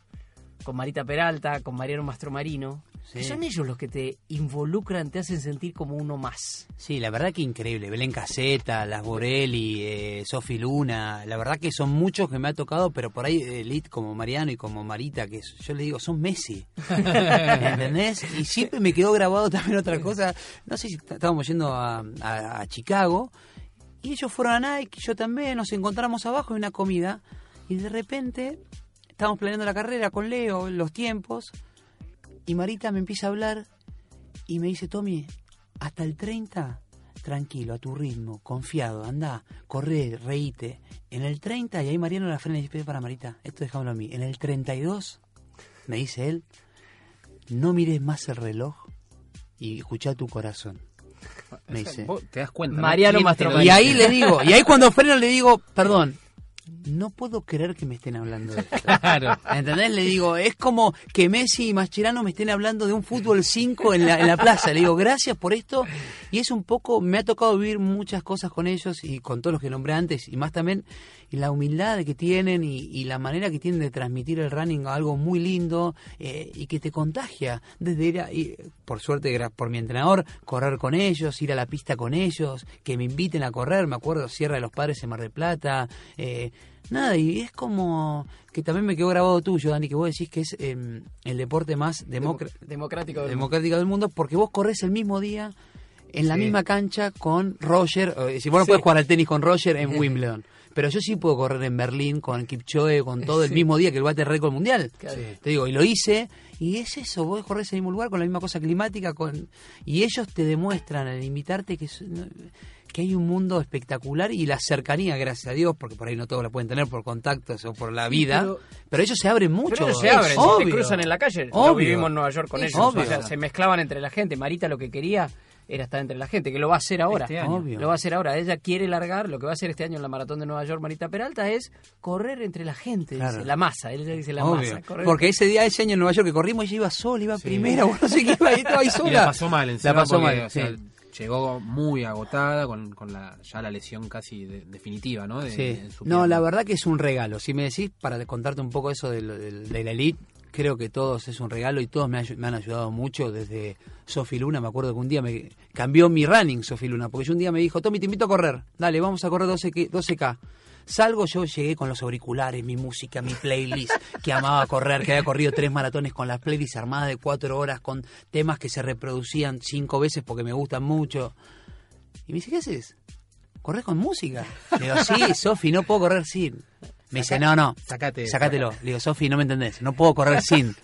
con 0.64 0.76
Marita 0.76 1.04
Peralta, 1.04 1.62
con 1.62 1.76
Mariano 1.76 2.04
Mastromarino, 2.04 2.84
Sí. 3.04 3.24
son 3.24 3.42
ellos 3.42 3.66
los 3.66 3.76
que 3.76 3.88
te 3.88 4.20
involucran, 4.28 5.10
te 5.10 5.18
hacen 5.20 5.42
sentir 5.42 5.74
como 5.74 5.96
uno 5.96 6.16
más. 6.18 6.68
Sí, 6.78 7.00
la 7.00 7.10
verdad 7.10 7.34
que 7.34 7.42
increíble. 7.42 7.90
Belén 7.90 8.12
Caseta, 8.12 8.86
Las 8.86 9.02
Borelli, 9.02 9.82
eh, 9.82 10.24
Sofi 10.30 10.60
Luna. 10.60 11.26
La 11.26 11.36
verdad 11.38 11.58
que 11.60 11.72
son 11.72 11.90
muchos 11.90 12.30
que 12.30 12.38
me 12.38 12.50
ha 12.50 12.54
tocado, 12.54 12.92
pero 12.92 13.10
por 13.10 13.26
ahí 13.26 13.42
elite 13.42 13.90
como 13.90 14.14
Mariano 14.14 14.52
y 14.52 14.58
como 14.58 14.84
Marita, 14.84 15.28
que 15.28 15.42
yo 15.60 15.74
le 15.74 15.84
digo, 15.84 16.00
son 16.00 16.22
Messi. 16.22 16.66
¿Entendés? 16.90 18.24
Y 18.38 18.46
siempre 18.46 18.80
me 18.80 18.94
quedó 18.94 19.12
grabado 19.12 19.50
también 19.50 19.78
otra 19.78 20.00
cosa. 20.00 20.36
No 20.66 20.78
sé 20.78 20.90
si 20.90 20.96
estábamos 20.96 21.48
yendo 21.48 21.74
a, 21.74 22.04
a- 22.22 22.62
a 22.62 22.68
Chicago 22.68 23.32
y 24.02 24.12
ellos 24.14 24.32
fueron 24.32 24.64
a 24.64 24.78
Nike, 24.80 25.00
yo 25.02 25.16
también, 25.16 25.58
nos 25.58 25.72
encontramos 25.74 26.26
abajo 26.26 26.54
en 26.54 26.58
una 26.58 26.72
comida 26.72 27.22
y 27.68 27.76
de 27.76 27.90
repente 27.90 28.60
estábamos 29.10 29.40
planeando 29.40 29.66
la 29.66 29.74
carrera 29.74 30.10
con 30.10 30.30
Leo, 30.30 30.70
los 30.70 30.92
tiempos, 30.94 31.52
y 32.50 32.56
Marita 32.56 32.92
me 32.92 32.98
empieza 32.98 33.28
a 33.28 33.30
hablar 33.30 33.68
y 34.48 34.58
me 34.58 34.66
dice, 34.66 34.88
Tommy, 34.88 35.28
hasta 35.80 36.04
el 36.04 36.18
30, 36.18 36.82
tranquilo, 37.22 37.76
a 37.76 37.78
tu 37.78 37.94
ritmo, 37.94 38.40
confiado, 38.40 39.04
anda, 39.04 39.44
corre, 39.68 40.18
reíte. 40.18 40.80
En 41.12 41.22
el 41.22 41.40
30, 41.40 41.84
y 41.84 41.90
ahí 41.90 42.00
Mariano 42.00 42.28
la 42.28 42.40
frena 42.40 42.58
y 42.58 42.64
dice, 42.64 42.84
para 42.84 43.02
Marita, 43.02 43.38
esto 43.44 43.64
dejámoslo 43.64 43.92
a 43.92 43.94
mí. 43.94 44.10
En 44.14 44.24
el 44.24 44.40
32, 44.40 45.20
me 45.86 45.98
dice 45.98 46.28
él, 46.28 46.44
no 47.50 47.72
mires 47.74 48.02
más 48.02 48.28
el 48.30 48.38
reloj 48.38 48.76
y 49.60 49.78
escucha 49.78 50.16
tu 50.16 50.28
corazón. 50.28 50.80
Me 51.68 51.80
dice. 51.80 52.06
Vos 52.06 52.24
te 52.32 52.40
das 52.40 52.50
cuenta. 52.50 52.78
¿no? 52.78 52.82
Mariano 52.82 53.20
¿Quién 53.20 53.36
te 53.36 53.44
lo 53.44 53.52
Mastromarino. 53.52 53.64
Y 53.64 53.70
ahí 53.70 53.94
le 53.94 54.10
digo, 54.10 54.42
y 54.42 54.54
ahí 54.54 54.64
cuando 54.64 54.92
freno 54.92 55.16
le 55.18 55.28
digo, 55.28 55.60
perdón, 55.76 56.18
no 56.86 57.10
puedo 57.10 57.42
creer 57.42 57.76
que 57.76 57.86
me 57.86 57.96
estén 57.96 58.16
hablando 58.16 58.54
de 58.54 58.62
esto. 58.62 58.78
Claro. 59.00 59.38
¿Entendés? 59.50 59.92
Le 59.92 60.04
digo, 60.04 60.38
es 60.38 60.56
como 60.56 60.94
que 61.14 61.30
Messi 61.30 61.70
y 61.70 61.74
Mascherano 61.74 62.24
me 62.24 62.32
estén 62.32 62.50
hablando 62.50 62.86
de 62.86 62.94
un 62.94 63.04
fútbol 63.04 63.44
5 63.44 63.94
en 63.94 64.06
la, 64.06 64.20
en 64.20 64.28
la 64.28 64.38
plaza. 64.38 64.74
Le 64.74 64.82
digo, 64.82 64.96
gracias 64.96 65.38
por 65.38 65.54
esto. 65.54 65.86
Y 66.32 66.40
es 66.40 66.52
un 66.52 66.64
poco, 66.64 67.02
me 67.02 67.20
ha 67.20 67.24
tocado 67.24 67.58
vivir 67.58 67.80
muchas 67.80 68.24
cosas 68.24 68.52
con 68.52 68.68
ellos 68.68 69.04
y 69.04 69.20
con 69.20 69.42
todos 69.42 69.54
los 69.54 69.62
que 69.62 69.70
nombré 69.70 69.94
antes. 69.94 70.28
Y 70.28 70.38
más 70.38 70.52
también 70.52 70.84
y 71.32 71.38
la 71.38 71.52
humildad 71.52 72.04
que 72.04 72.16
tienen 72.16 72.64
y, 72.64 72.78
y 72.80 73.04
la 73.06 73.20
manera 73.20 73.50
que 73.50 73.60
tienen 73.60 73.80
de 73.80 73.92
transmitir 73.92 74.40
el 74.40 74.52
running 74.52 74.88
a 74.88 74.96
algo 74.96 75.18
muy 75.18 75.40
lindo 75.40 75.96
eh, 76.20 76.52
y 76.56 76.68
que 76.68 76.80
te 76.80 76.92
contagia. 76.92 77.62
Desde 77.80 78.06
ir 78.06 78.22
a, 78.22 78.32
y, 78.32 78.56
por 78.86 79.00
suerte, 79.00 79.38
por 79.56 79.70
mi 79.70 79.78
entrenador, 79.78 80.26
correr 80.46 80.78
con 80.78 80.94
ellos, 80.94 81.42
ir 81.42 81.52
a 81.52 81.56
la 81.56 81.66
pista 81.66 81.96
con 81.96 82.14
ellos, 82.14 82.66
que 82.84 82.98
me 82.98 83.04
inviten 83.06 83.44
a 83.44 83.52
correr. 83.52 83.88
Me 83.88 83.96
acuerdo, 83.96 84.28
Sierra 84.28 84.56
de 84.56 84.62
los 84.62 84.72
Padres 84.72 85.02
en 85.04 85.10
Mar 85.10 85.22
del 85.22 85.32
Plata. 85.32 85.88
eh, 86.18 86.52
Nada, 86.92 87.16
y 87.18 87.42
es 87.42 87.52
como 87.52 88.26
que 88.52 88.64
también 88.64 88.84
me 88.86 88.96
quedó 88.96 89.10
grabado 89.10 89.40
tuyo, 89.42 89.70
Dani, 89.70 89.88
que 89.88 89.94
vos 89.94 90.10
decís 90.10 90.28
que 90.28 90.40
es 90.42 90.56
eh, 90.58 91.02
el 91.24 91.38
deporte 91.38 91.76
más 91.76 92.08
democr- 92.08 92.50
Democrático 92.62 93.20
del 93.22 93.30
democrático 93.30 93.76
del 93.78 93.86
mundo, 93.86 94.10
porque 94.10 94.36
vos 94.36 94.50
corres 94.50 94.82
el 94.82 94.90
mismo 94.90 95.20
día 95.20 95.52
en 96.14 96.28
la 96.28 96.34
Sí. 96.34 96.40
misma 96.42 96.64
cancha 96.64 97.12
con 97.12 97.58
Roger. 97.60 98.16
Si 98.40 98.50
vos 98.50 98.60
no 98.62 98.66
Sí. 98.66 98.70
puedes 98.70 98.82
jugar 98.82 98.98
al 98.98 99.06
tenis 99.06 99.28
con 99.28 99.44
Roger 99.44 99.78
en 99.78 99.96
Wimbledon. 100.00 100.44
Pero 100.74 100.90
yo 100.90 101.00
sí 101.02 101.16
puedo 101.16 101.36
correr 101.36 101.64
en 101.64 101.76
Berlín 101.76 102.22
con 102.22 102.46
Kipchoge, 102.46 103.02
con 103.04 103.22
todo 103.24 103.44
el 103.44 103.52
mismo 103.52 103.78
día 103.78 103.92
que 103.92 103.98
el 103.98 104.04
bate 104.04 104.24
récord 104.24 104.54
mundial. 104.54 104.92
Claro. 104.98 105.20
Te 105.42 105.50
digo, 105.50 105.68
y 105.68 105.72
lo 105.72 105.84
hice, 105.84 106.30
y 106.60 106.78
es 106.78 106.98
eso, 106.98 107.26
vos 107.26 107.44
corres 107.46 107.72
en 107.74 107.78
el 107.78 107.82
mismo 107.82 107.92
lugar 107.92 108.10
con 108.10 108.20
la 108.20 108.26
misma 108.26 108.40
cosa 108.40 108.60
climática, 108.60 109.14
con 109.14 109.50
y 109.86 110.04
ellos 110.04 110.28
te 110.34 110.44
demuestran 110.46 111.08
al 111.08 111.24
invitarte 111.24 111.76
que, 111.78 111.86
es- 111.86 112.04
que 112.94 113.02
hay 113.02 113.14
un 113.14 113.28
mundo 113.28 113.60
espectacular 113.62 114.32
y 114.32 114.46
la 114.48 114.58
cercanía, 114.60 115.16
gracias 115.18 115.52
a 115.52 115.56
Dios, 115.56 115.76
porque 115.78 115.96
por 115.96 116.08
ahí 116.08 116.16
no 116.16 116.26
todos 116.28 116.42
la 116.44 116.50
pueden 116.50 116.68
tener 116.68 116.88
por 116.88 117.04
contactos 117.04 117.64
o 117.66 117.74
por 117.74 117.92
la 117.94 118.08
vida, 118.10 118.42
pero, 118.42 118.60
pero- 118.90 119.04
ellos 119.04 119.18
se 119.20 119.28
abren 119.28 119.52
mucho. 119.52 119.76
Pero 119.76 119.86
ellos 119.90 120.00
se 120.02 120.10
abren, 120.10 120.38
Obvio. 120.38 120.68
se 120.68 120.72
cruzan 120.74 121.00
en 121.02 121.10
la 121.10 121.18
calle. 121.18 121.50
Obvio. 121.52 121.76
vivimos 121.76 122.08
en 122.08 122.14
Nueva 122.16 122.30
York 122.32 122.48
con 122.48 122.62
ellos. 122.62 122.76
O 122.76 122.92
sea, 123.06 123.22
se 123.22 123.38
mezclaban 123.38 123.80
entre 123.80 124.00
la 124.02 124.10
gente. 124.10 124.36
Marita 124.38 124.68
lo 124.68 124.78
que 124.78 124.90
quería 124.90 125.30
era 125.72 125.84
estar 125.84 126.02
entre 126.02 126.18
la 126.18 126.28
gente, 126.28 126.52
que 126.52 126.58
lo 126.58 126.68
va 126.68 126.76
a 126.76 126.78
hacer 126.80 127.00
ahora. 127.02 127.26
Este 127.26 127.38
año. 127.40 127.56
Obvio. 127.58 127.80
Lo 127.80 127.86
va 127.88 127.94
a 127.94 127.96
hacer 127.96 128.16
ahora. 128.16 128.36
Ella 128.38 128.58
quiere 128.58 128.88
largar, 128.88 129.30
lo 129.30 129.38
que 129.38 129.46
va 129.46 129.52
a 129.52 129.54
hacer 129.54 129.70
este 129.70 129.84
año 129.84 129.98
en 129.98 130.02
la 130.02 130.08
maratón 130.08 130.40
de 130.40 130.48
Nueva 130.48 130.64
York, 130.66 130.82
Marita 130.82 131.10
Peralta, 131.10 131.48
es 131.50 131.72
correr 132.02 132.42
entre 132.42 132.66
la 132.66 132.74
gente, 132.74 133.16
Claro. 133.18 133.34
dice, 133.38 133.46
la 133.46 133.56
masa. 133.56 133.92
Ella 133.92 134.16
dice 134.16 134.34
la 134.34 134.44
Obvio. 134.46 134.74
masa. 134.74 134.82
correr 134.82 135.06
Porque 135.06 135.30
ese 135.30 135.46
día, 135.46 135.64
ese 135.66 135.84
año 135.84 135.94
en 135.94 136.00
Nueva 136.00 136.12
York 136.14 136.26
que 136.28 136.34
corrimos, 136.34 136.66
ella 136.66 136.76
iba 136.76 136.90
sola, 136.90 137.24
iba 137.24 137.38
Sí. 137.38 137.44
primera, 137.44 137.86
no 138.02 138.08
sé 138.10 138.26
qué 138.26 138.36
iba, 138.40 138.50
ahí 138.50 138.56
estaba 138.58 138.80
ahí 138.82 138.90
sola. 138.90 139.10
Y 139.10 139.14
la 139.14 139.26
pasó 139.28 139.48
mal 139.48 139.70
encima 139.70 139.94
La 139.94 140.00
pasó 140.00 140.20
porque, 140.20 140.36
mal, 140.38 140.46
o 140.46 140.50
sea, 140.50 140.68
sí. 140.70 140.76
llegó 141.20 141.60
muy 141.60 142.04
agotada 142.04 142.66
con, 142.66 142.92
con 142.96 143.14
la, 143.14 143.38
ya 143.44 143.62
la 143.62 143.70
lesión 143.70 144.10
casi 144.10 144.46
de- 144.46 144.62
definitiva, 144.66 145.28
¿no? 145.28 145.42
De- 145.42 145.52
Sí. 145.52 145.62
en 145.84 145.92
su 145.92 146.04
No, 146.06 146.26
la 146.26 146.40
verdad 146.40 146.64
que 146.66 146.74
es 146.74 146.86
un 146.88 146.98
regalo. 146.98 147.40
Si 147.40 147.54
me 147.54 147.64
decís, 147.64 147.92
para 148.02 148.26
contarte 148.26 148.62
un 148.62 148.70
poco 148.72 148.90
eso 148.90 149.12
de, 149.12 149.22
lo- 149.22 149.38
del- 149.38 149.70
de 149.70 149.84
la 149.84 149.92
elite, 149.92 150.20
creo 150.52 150.78
que 150.78 150.90
todos 150.90 151.28
es 151.28 151.40
un 151.40 151.50
regalo 151.50 151.82
y 151.82 151.88
todos 151.88 152.10
me, 152.10 152.18
han 152.20 152.54
ayudado 152.54 152.92
mucho. 152.92 153.32
Desde 153.32 153.78
Sofi 154.06 154.40
Luna, 154.40 154.60
me 154.62 154.68
acuerdo 154.68 154.94
que 154.94 155.00
un 155.00 155.08
día 155.10 155.22
me 155.22 155.50
cambió 155.74 156.10
mi 156.10 156.26
running, 156.26 156.64
Sofi 156.64 156.88
Luna, 156.88 157.10
porque 157.10 157.26
yo 157.28 157.34
un 157.34 157.40
día 157.40 157.52
me 157.52 157.60
dijo, 157.60 157.82
Tommy, 157.82 158.00
te 158.00 158.06
invito 158.06 158.26
a 158.26 158.28
correr. 158.28 158.64
Dale, 158.78 159.00
vamos 159.02 159.24
a 159.24 159.30
correr 159.30 159.48
12, 159.48 159.72
K- 159.72 159.82
12K. 159.92 160.38
Salgo, 160.86 161.26
yo 161.28 161.46
llegué 161.46 161.76
con 161.76 161.88
los 161.88 162.02
auriculares, 162.02 162.64
mi 162.64 162.76
música, 162.76 163.22
mi 163.22 163.34
playlist, 163.36 163.94
que 164.24 164.34
amaba 164.34 164.66
correr, 164.66 165.04
que 165.04 165.12
había 165.12 165.24
corrido 165.24 165.52
tres 165.52 165.72
maratones 165.72 166.14
con 166.14 166.28
las 166.28 166.40
playlists 166.40 166.78
armadas 166.78 167.10
de 167.10 167.18
cuatro 167.18 167.60
horas, 167.60 167.80
con 167.80 168.04
temas 168.32 168.58
que 168.58 168.70
se 168.70 168.82
reproducían 168.82 169.60
cinco 169.62 170.00
veces 170.00 170.24
porque 170.24 170.44
me 170.44 170.52
gustan 170.54 170.82
mucho. 170.82 171.36
Y 172.26 172.32
me 172.34 172.38
dice, 172.38 172.50
¿qué 172.50 172.58
haces? 172.58 172.96
¿Corres 173.62 173.84
con 173.86 173.98
música? 174.00 174.46
Le 174.80 174.86
digo, 174.86 174.96
sí, 175.04 175.34
Sofi, 175.36 175.72
no 175.72 175.84
puedo 175.84 176.00
correr 176.00 176.26
sin. 176.26 176.64
Me 177.12 177.22
dice, 177.22 177.40
no, 177.40 177.56
no, 177.56 177.76
Sacate. 177.88 178.28
sacátelo. 178.28 178.72
Le 178.82 178.88
digo, 178.88 179.00
Sofi, 179.00 179.30
no 179.30 179.38
me 179.38 179.44
entendés, 179.44 179.82
no 179.82 179.94
puedo 179.94 180.14
correr 180.14 180.42
sin. 180.44 180.76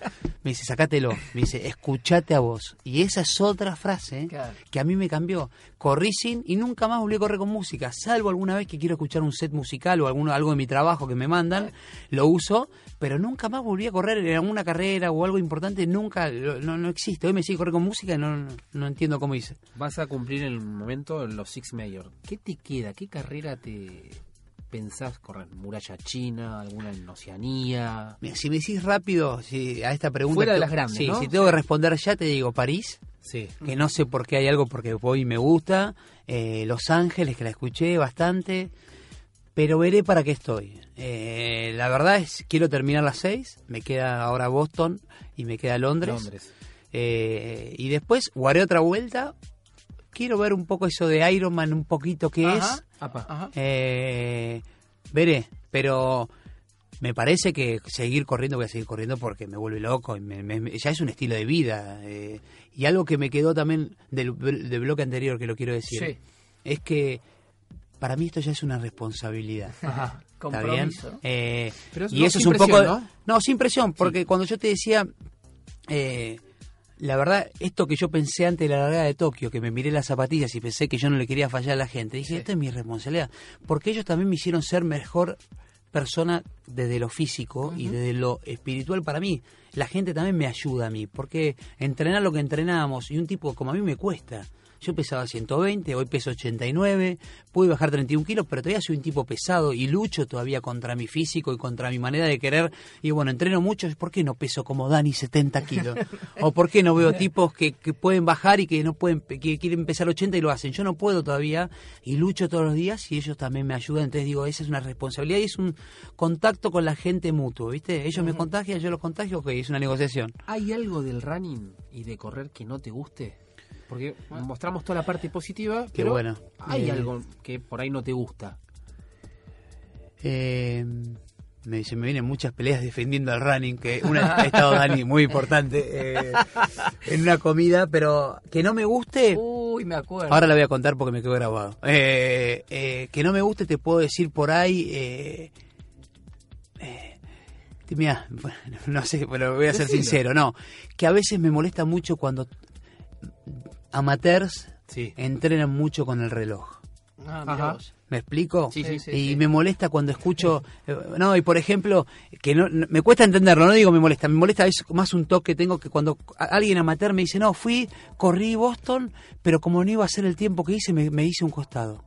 Me 0.44 0.52
dice, 0.52 0.64
sacátelo. 0.66 1.12
Me 1.34 1.42
dice, 1.42 1.68
escuchate 1.68 2.34
a 2.34 2.40
vos. 2.40 2.76
Y 2.84 3.04
esa 3.04 3.22
es 3.22 3.40
otra 3.42 3.76
frase 3.76 4.28
Claro. 4.28 4.54
que 4.72 4.80
a 4.80 4.84
mí 4.84 4.96
me 4.96 5.08
cambió. 5.08 5.50
Corrí 5.78 6.12
sin 6.14 6.44
y 6.48 6.56
nunca 6.56 6.88
más 6.88 7.00
volví 7.00 7.16
a 7.16 7.20
correr 7.20 7.38
con 7.38 7.50
música, 7.50 7.92
salvo 7.94 8.30
alguna 8.30 8.56
vez 8.56 8.66
que 8.66 8.80
quiero 8.80 8.96
escuchar 8.96 9.22
un 9.22 9.32
set 9.32 9.52
musical 9.52 10.02
o 10.02 10.08
alguno, 10.08 10.34
algo 10.34 10.50
de 10.50 10.56
mi 10.56 10.66
trabajo 10.66 11.08
que 11.08 11.14
me 11.14 11.28
mandan, 11.28 11.72
lo 12.10 12.26
uso, 12.26 12.70
pero 12.98 13.20
nunca 13.20 13.50
más 13.50 13.62
volví 13.64 13.86
a 13.86 13.92
correr 13.92 14.18
en 14.26 14.34
alguna 14.36 14.64
carrera 14.64 15.12
o 15.12 15.26
algo 15.26 15.38
importante, 15.38 15.86
nunca, 15.86 16.32
no, 16.32 16.76
no 16.78 16.90
existe. 16.90 17.28
Hoy 17.28 17.34
me 17.34 17.44
sigue 17.44 17.58
correr 17.60 17.72
con 17.74 17.84
música 17.84 18.16
y 18.16 18.18
no, 18.18 18.36
no, 18.36 18.48
no 18.74 18.88
entiendo 18.88 19.20
cómo 19.20 19.36
hice. 19.36 19.56
Vas 19.76 20.00
a 20.00 20.08
cumplir 20.08 20.42
en 20.42 20.54
el 20.54 20.62
momento 20.62 21.28
los 21.28 21.52
Six 21.52 21.74
Major. 21.74 22.10
¿Qué 22.28 22.38
te 22.38 22.56
queda? 22.56 22.94
¿Qué 22.94 23.08
carrera 23.08 23.58
te 23.58 24.10
pensás 24.70 25.20
correr? 25.20 25.48
¿Muralla 25.56 25.98
China? 25.98 26.62
¿Alguna 26.62 26.92
en 26.92 27.08
Oceanía? 27.08 28.18
Mira, 28.22 28.36
si 28.36 28.50
me 28.50 28.58
decís 28.58 28.84
rápido 28.84 29.42
si, 29.42 29.84
a 29.84 29.92
esta 29.92 30.12
pregunta... 30.12 30.36
Fuera 30.36 30.54
de 30.54 30.58
te- 30.58 30.62
las 30.62 30.72
grandes, 30.72 30.98
sí, 30.98 31.08
¿no? 31.08 31.20
si 31.20 31.28
tengo 31.28 31.46
que 31.46 31.52
responder 31.52 31.96
ya, 31.98 32.16
te 32.16 32.26
digo 32.26 32.52
París, 32.52 33.00
Sí. 33.22 33.48
que 33.66 33.76
no 33.76 33.90
sé 33.90 34.06
por 34.06 34.28
qué 34.28 34.38
hay 34.38 34.48
algo 34.48 34.66
porque 34.68 34.94
voy 34.94 35.22
y 35.22 35.26
me 35.26 35.38
gusta. 35.38 35.96
eh, 36.28 36.66
Los 36.68 36.90
Ángeles, 36.90 37.36
que 37.38 37.44
la 37.44 37.50
escuché 37.52 37.98
bastante. 37.98 38.70
Pero 39.54 39.78
veré 39.80 40.04
para 40.04 40.22
qué 40.24 40.32
estoy. 40.32 40.80
Eh, 40.98 41.74
la 41.76 41.88
verdad 41.90 42.18
es, 42.18 42.44
quiero 42.50 42.68
terminar 42.70 43.04
las 43.04 43.18
seis. 43.18 43.58
Me 43.68 43.82
queda 43.82 44.22
ahora 44.22 44.48
Boston 44.50 45.00
y 45.38 45.46
me 45.46 45.58
queda 45.58 45.78
Londres. 45.78 46.14
Londres. 46.16 46.52
Eh, 46.92 47.74
y 47.78 47.90
después, 47.90 48.32
o 48.36 48.48
haré 48.50 48.62
otra 48.62 48.82
vuelta. 48.82 49.34
Quiero 50.16 50.38
ver 50.38 50.54
un 50.54 50.66
poco 50.66 50.88
eso 50.88 51.08
de 51.08 51.30
Ironman, 51.32 51.74
un 51.74 51.84
poquito 51.84 52.30
qué 52.30 52.46
Ajá. 52.46 52.58
es. 52.76 52.84
Ajá. 53.02 53.50
Eh, 53.54 54.62
veré, 55.12 55.46
pero 55.70 56.30
me 57.02 57.14
parece 57.14 57.52
que 57.52 57.80
seguir 57.86 58.26
corriendo, 58.26 58.56
voy 58.58 58.66
a 58.66 58.70
seguir 58.70 58.88
corriendo 58.88 59.18
porque 59.18 59.46
me 59.46 59.58
vuelve 59.58 59.82
loco. 59.82 60.16
y 60.16 60.22
me- 60.22 60.72
ya 60.80 60.90
es 60.92 61.02
un 61.02 61.10
estilo 61.10 61.36
de 61.36 61.44
vida. 61.46 62.00
eh, 62.04 62.40
y 62.78 62.86
algo 62.86 63.04
que 63.06 63.18
me 63.18 63.30
quedó 63.30 63.54
también 63.54 63.96
del, 64.12 64.38
del 64.38 64.80
bloque 64.80 65.02
anterior, 65.04 65.38
que 65.38 65.48
lo 65.48 65.56
quiero 65.56 65.74
decir, 65.74 66.00
Sí. 66.00 66.18
es 66.64 66.80
que 66.80 67.20
para 68.00 68.16
mí 68.16 68.28
esto 68.28 68.40
ya 68.40 68.52
es 68.54 68.64
una 68.64 68.78
responsabilidad. 68.80 69.74
Ajá. 69.82 70.22
¿Está 70.44 70.62
bien? 70.64 70.90
Eh, 71.24 71.72
Pero 71.94 72.08
y 72.12 72.20
no 72.22 72.26
eso 72.28 72.38
es 72.40 72.46
un 72.46 72.54
poco... 72.54 73.02
No, 73.26 73.42
sin 73.42 73.58
presión, 73.58 73.94
porque 73.94 74.26
cuando 74.26 74.46
yo 74.46 74.58
te 74.58 74.68
decía... 74.70 75.06
eh, 75.90 76.38
la 76.98 77.18
verdad, 77.18 77.50
esto 77.60 77.88
que 77.88 77.96
yo 77.96 78.10
pensé 78.10 78.46
antes 78.46 78.68
de 78.68 78.76
la 78.76 78.84
largada 78.84 79.04
de 79.04 79.14
Tokio, 79.14 79.52
que 79.52 79.62
me 79.62 79.72
miré 79.72 79.92
las 79.92 80.08
zapatillas 80.08 80.54
y 80.56 80.62
pensé 80.62 80.88
que 80.88 80.98
yo 80.98 81.10
no 81.10 81.18
le 81.18 81.28
quería 81.28 81.50
fallar 81.50 81.74
a 81.74 81.78
la 81.78 81.88
gente, 81.88 82.18
dije, 82.18 82.38
esto 82.38 82.54
es 82.54 82.58
mi 82.58 82.72
responsabilidad, 82.72 83.30
porque 83.66 83.92
ellos 83.92 84.06
también 84.06 84.30
me 84.30 84.36
hicieron 84.36 84.62
ser 84.62 84.84
mejor 84.84 85.38
persona 85.92 86.44
desde 86.68 87.00
lo 87.00 87.08
físico 87.08 87.74
y 87.78 87.88
desde 87.88 88.12
lo 88.12 88.42
espiritual 88.44 89.02
para 89.02 89.22
mí. 89.22 89.42
La 89.74 89.88
gente 89.88 90.14
también 90.14 90.36
me 90.36 90.46
ayuda 90.46 90.88
a 90.88 90.90
mí, 90.90 91.08
porque 91.08 91.56
entrenar 91.80 92.22
lo 92.22 92.32
que 92.32 92.40
entrenamos 92.40 93.12
y 93.12 93.18
un 93.18 93.28
tipo 93.28 93.54
como 93.54 93.72
a 93.72 93.74
mí 93.74 93.82
me 93.82 93.96
cuesta. 93.96 94.46
Yo 94.86 94.94
pesaba 94.94 95.26
120, 95.26 95.96
hoy 95.96 96.06
peso 96.06 96.30
89, 96.30 97.18
pude 97.52 97.70
bajar 97.70 97.90
31 97.90 98.24
kilos, 98.24 98.46
pero 98.48 98.62
todavía 98.62 98.82
soy 98.82 98.98
un 98.98 99.02
tipo 99.02 99.26
pesado 99.26 99.74
y 99.74 99.88
lucho 99.88 100.28
todavía 100.28 100.62
contra 100.62 100.96
mi 100.96 101.08
físico 101.08 101.52
y 101.52 101.58
contra 101.58 101.90
mi 101.90 101.98
manera 101.98 102.28
de 102.28 102.38
querer. 102.38 102.72
Y 103.02 103.10
bueno, 103.10 103.32
entreno 103.32 103.62
mucho, 103.62 103.90
¿por 103.98 104.12
qué 104.12 104.24
no 104.24 104.36
peso 104.36 104.64
como 104.64 104.88
Dani 104.88 105.12
70 105.12 105.66
kilos? 105.66 105.98
¿O 106.40 106.52
por 106.52 106.70
qué 106.70 106.84
no 106.84 106.94
veo 106.94 107.14
tipos 107.14 107.52
que, 107.52 107.72
que 107.72 107.96
pueden 107.96 108.26
bajar 108.26 108.60
y 108.60 108.68
que 108.68 108.84
no 108.84 108.94
pueden 108.94 109.22
que 109.22 109.58
quieren 109.58 109.88
pesar 109.88 110.08
80 110.08 110.38
y 110.38 110.42
lo 110.42 110.52
hacen? 110.52 110.72
Yo 110.72 110.84
no 110.84 110.94
puedo 110.94 111.24
todavía 111.24 111.72
y 112.04 112.18
lucho 112.18 112.48
todos 112.48 112.64
los 112.64 112.76
días 112.76 113.12
y 113.12 113.18
ellos 113.18 113.38
también 113.38 113.66
me 113.66 113.74
ayudan. 113.74 114.04
Entonces 114.04 114.28
digo, 114.28 114.46
esa 114.46 114.62
es 114.62 114.70
una 114.70 114.82
responsabilidad 114.82 115.40
y 115.40 115.46
es 115.46 115.58
un 115.58 115.76
contacto 116.16 116.70
con 116.70 116.86
la 116.86 116.96
gente 116.96 117.32
mutuo, 117.32 117.70
¿viste? 117.70 118.06
Ellos 118.06 118.24
me 118.24 118.36
contagian, 118.36 118.80
yo 118.80 118.92
los 118.92 119.00
contagio, 119.00 119.40
ok, 119.40 119.48
es 119.48 119.70
una 119.70 119.80
negociación. 119.80 120.32
¿Hay 120.46 120.74
algo 120.74 121.02
del 121.02 121.24
running 121.24 121.74
y 121.92 122.04
de 122.04 122.18
correr 122.18 122.52
que 122.52 122.66
no 122.66 122.78
te 122.78 122.92
guste? 122.92 123.45
Porque 123.88 124.16
mostramos 124.30 124.84
toda 124.84 125.00
la 125.00 125.06
parte 125.06 125.30
positiva, 125.30 125.86
Qué 125.86 125.92
pero 125.98 126.12
bueno. 126.12 126.36
hay 126.60 126.90
Eh, 126.90 126.92
algo 126.92 127.22
que 127.44 127.60
por 127.60 127.82
ahí 127.82 127.90
no 127.90 128.04
te 128.04 128.14
gusta. 128.14 128.58
Eh, 130.24 130.84
me, 131.66 131.84
se 131.84 131.96
me 131.96 132.06
vienen 132.06 132.26
muchas 132.26 132.52
peleas 132.52 132.82
defendiendo 132.82 133.32
al 133.32 133.42
running, 133.42 133.78
que 133.78 134.02
una 134.04 134.36
ha 134.38 134.46
estado 134.46 134.72
Dani 134.74 135.04
muy 135.04 135.24
importante 135.24 135.84
eh, 136.20 136.32
en 137.08 137.22
una 137.22 137.38
comida, 137.38 137.86
pero 137.88 138.40
que 138.52 138.64
no 138.64 138.74
me 138.74 138.86
guste, 138.86 139.36
Uy, 139.38 139.86
me 139.86 139.96
acuerdo. 139.96 140.34
ahora 140.34 140.48
la 140.48 140.54
voy 140.56 140.64
a 140.64 140.68
contar 140.68 140.96
porque 140.96 141.12
me 141.12 141.22
quedó 141.22 141.34
grabado. 141.34 141.76
Eh, 141.84 142.64
eh, 142.70 143.08
que 143.12 143.24
no 143.24 143.34
me 143.34 143.42
guste, 143.42 143.66
te 143.66 143.78
puedo 143.78 144.00
decir 144.00 144.30
por 144.32 144.50
ahí. 144.52 145.52
Mira, 147.96 148.28
no 148.88 149.06
sé, 149.06 149.28
pero 149.30 149.56
voy 149.56 149.68
a 149.68 149.74
ser 149.74 149.88
sincero, 149.88 150.34
no. 150.34 150.56
Que 150.98 151.06
a 151.06 151.12
veces 151.12 151.40
me 151.40 151.52
molesta 151.52 151.86
mucho 151.86 152.16
cuando 152.16 152.48
amateurs 153.92 154.68
Sí. 154.88 155.14
entrenan 155.18 155.70
mucho 155.72 156.06
con 156.06 156.22
el 156.22 156.30
reloj. 156.30 156.80
Ah, 157.28 157.42
mirá 157.42 157.54
Ajá. 157.54 157.74
vos. 157.74 157.94
¿Me 158.10 158.18
explico? 158.18 158.70
Sí, 158.72 158.84
sí, 158.84 159.00
sí, 159.00 159.12
y 159.12 159.30
sí. 159.30 159.36
me 159.36 159.48
molesta 159.48 159.90
cuando 159.90 160.12
escucho, 160.12 160.64
eh, 160.86 160.96
no, 161.18 161.36
y 161.36 161.42
por 161.42 161.58
ejemplo, 161.58 162.06
que 162.40 162.54
no, 162.54 162.68
me 162.70 163.02
cuesta 163.02 163.24
entenderlo, 163.24 163.66
no 163.66 163.72
digo 163.74 163.92
me 163.92 164.00
molesta, 164.00 164.28
me 164.28 164.36
molesta 164.36 164.68
es 164.68 164.84
más 164.90 165.12
un 165.16 165.26
toque 165.26 165.54
que 165.54 165.56
tengo 165.56 165.80
que 165.80 165.90
cuando 165.90 166.20
alguien 166.38 166.78
amateur 166.78 167.14
me 167.14 167.24
dice, 167.24 167.40
no, 167.40 167.54
fui, 167.56 167.90
corrí 168.18 168.54
Boston, 168.54 169.12
pero 169.42 169.60
como 169.60 169.84
no 169.84 169.90
iba 169.90 170.04
a 170.04 170.06
hacer 170.06 170.24
el 170.26 170.36
tiempo 170.36 170.64
que 170.64 170.74
hice, 170.74 170.94
me, 170.94 171.10
me 171.10 171.26
hice 171.26 171.44
un 171.46 171.52
costado. 171.52 172.04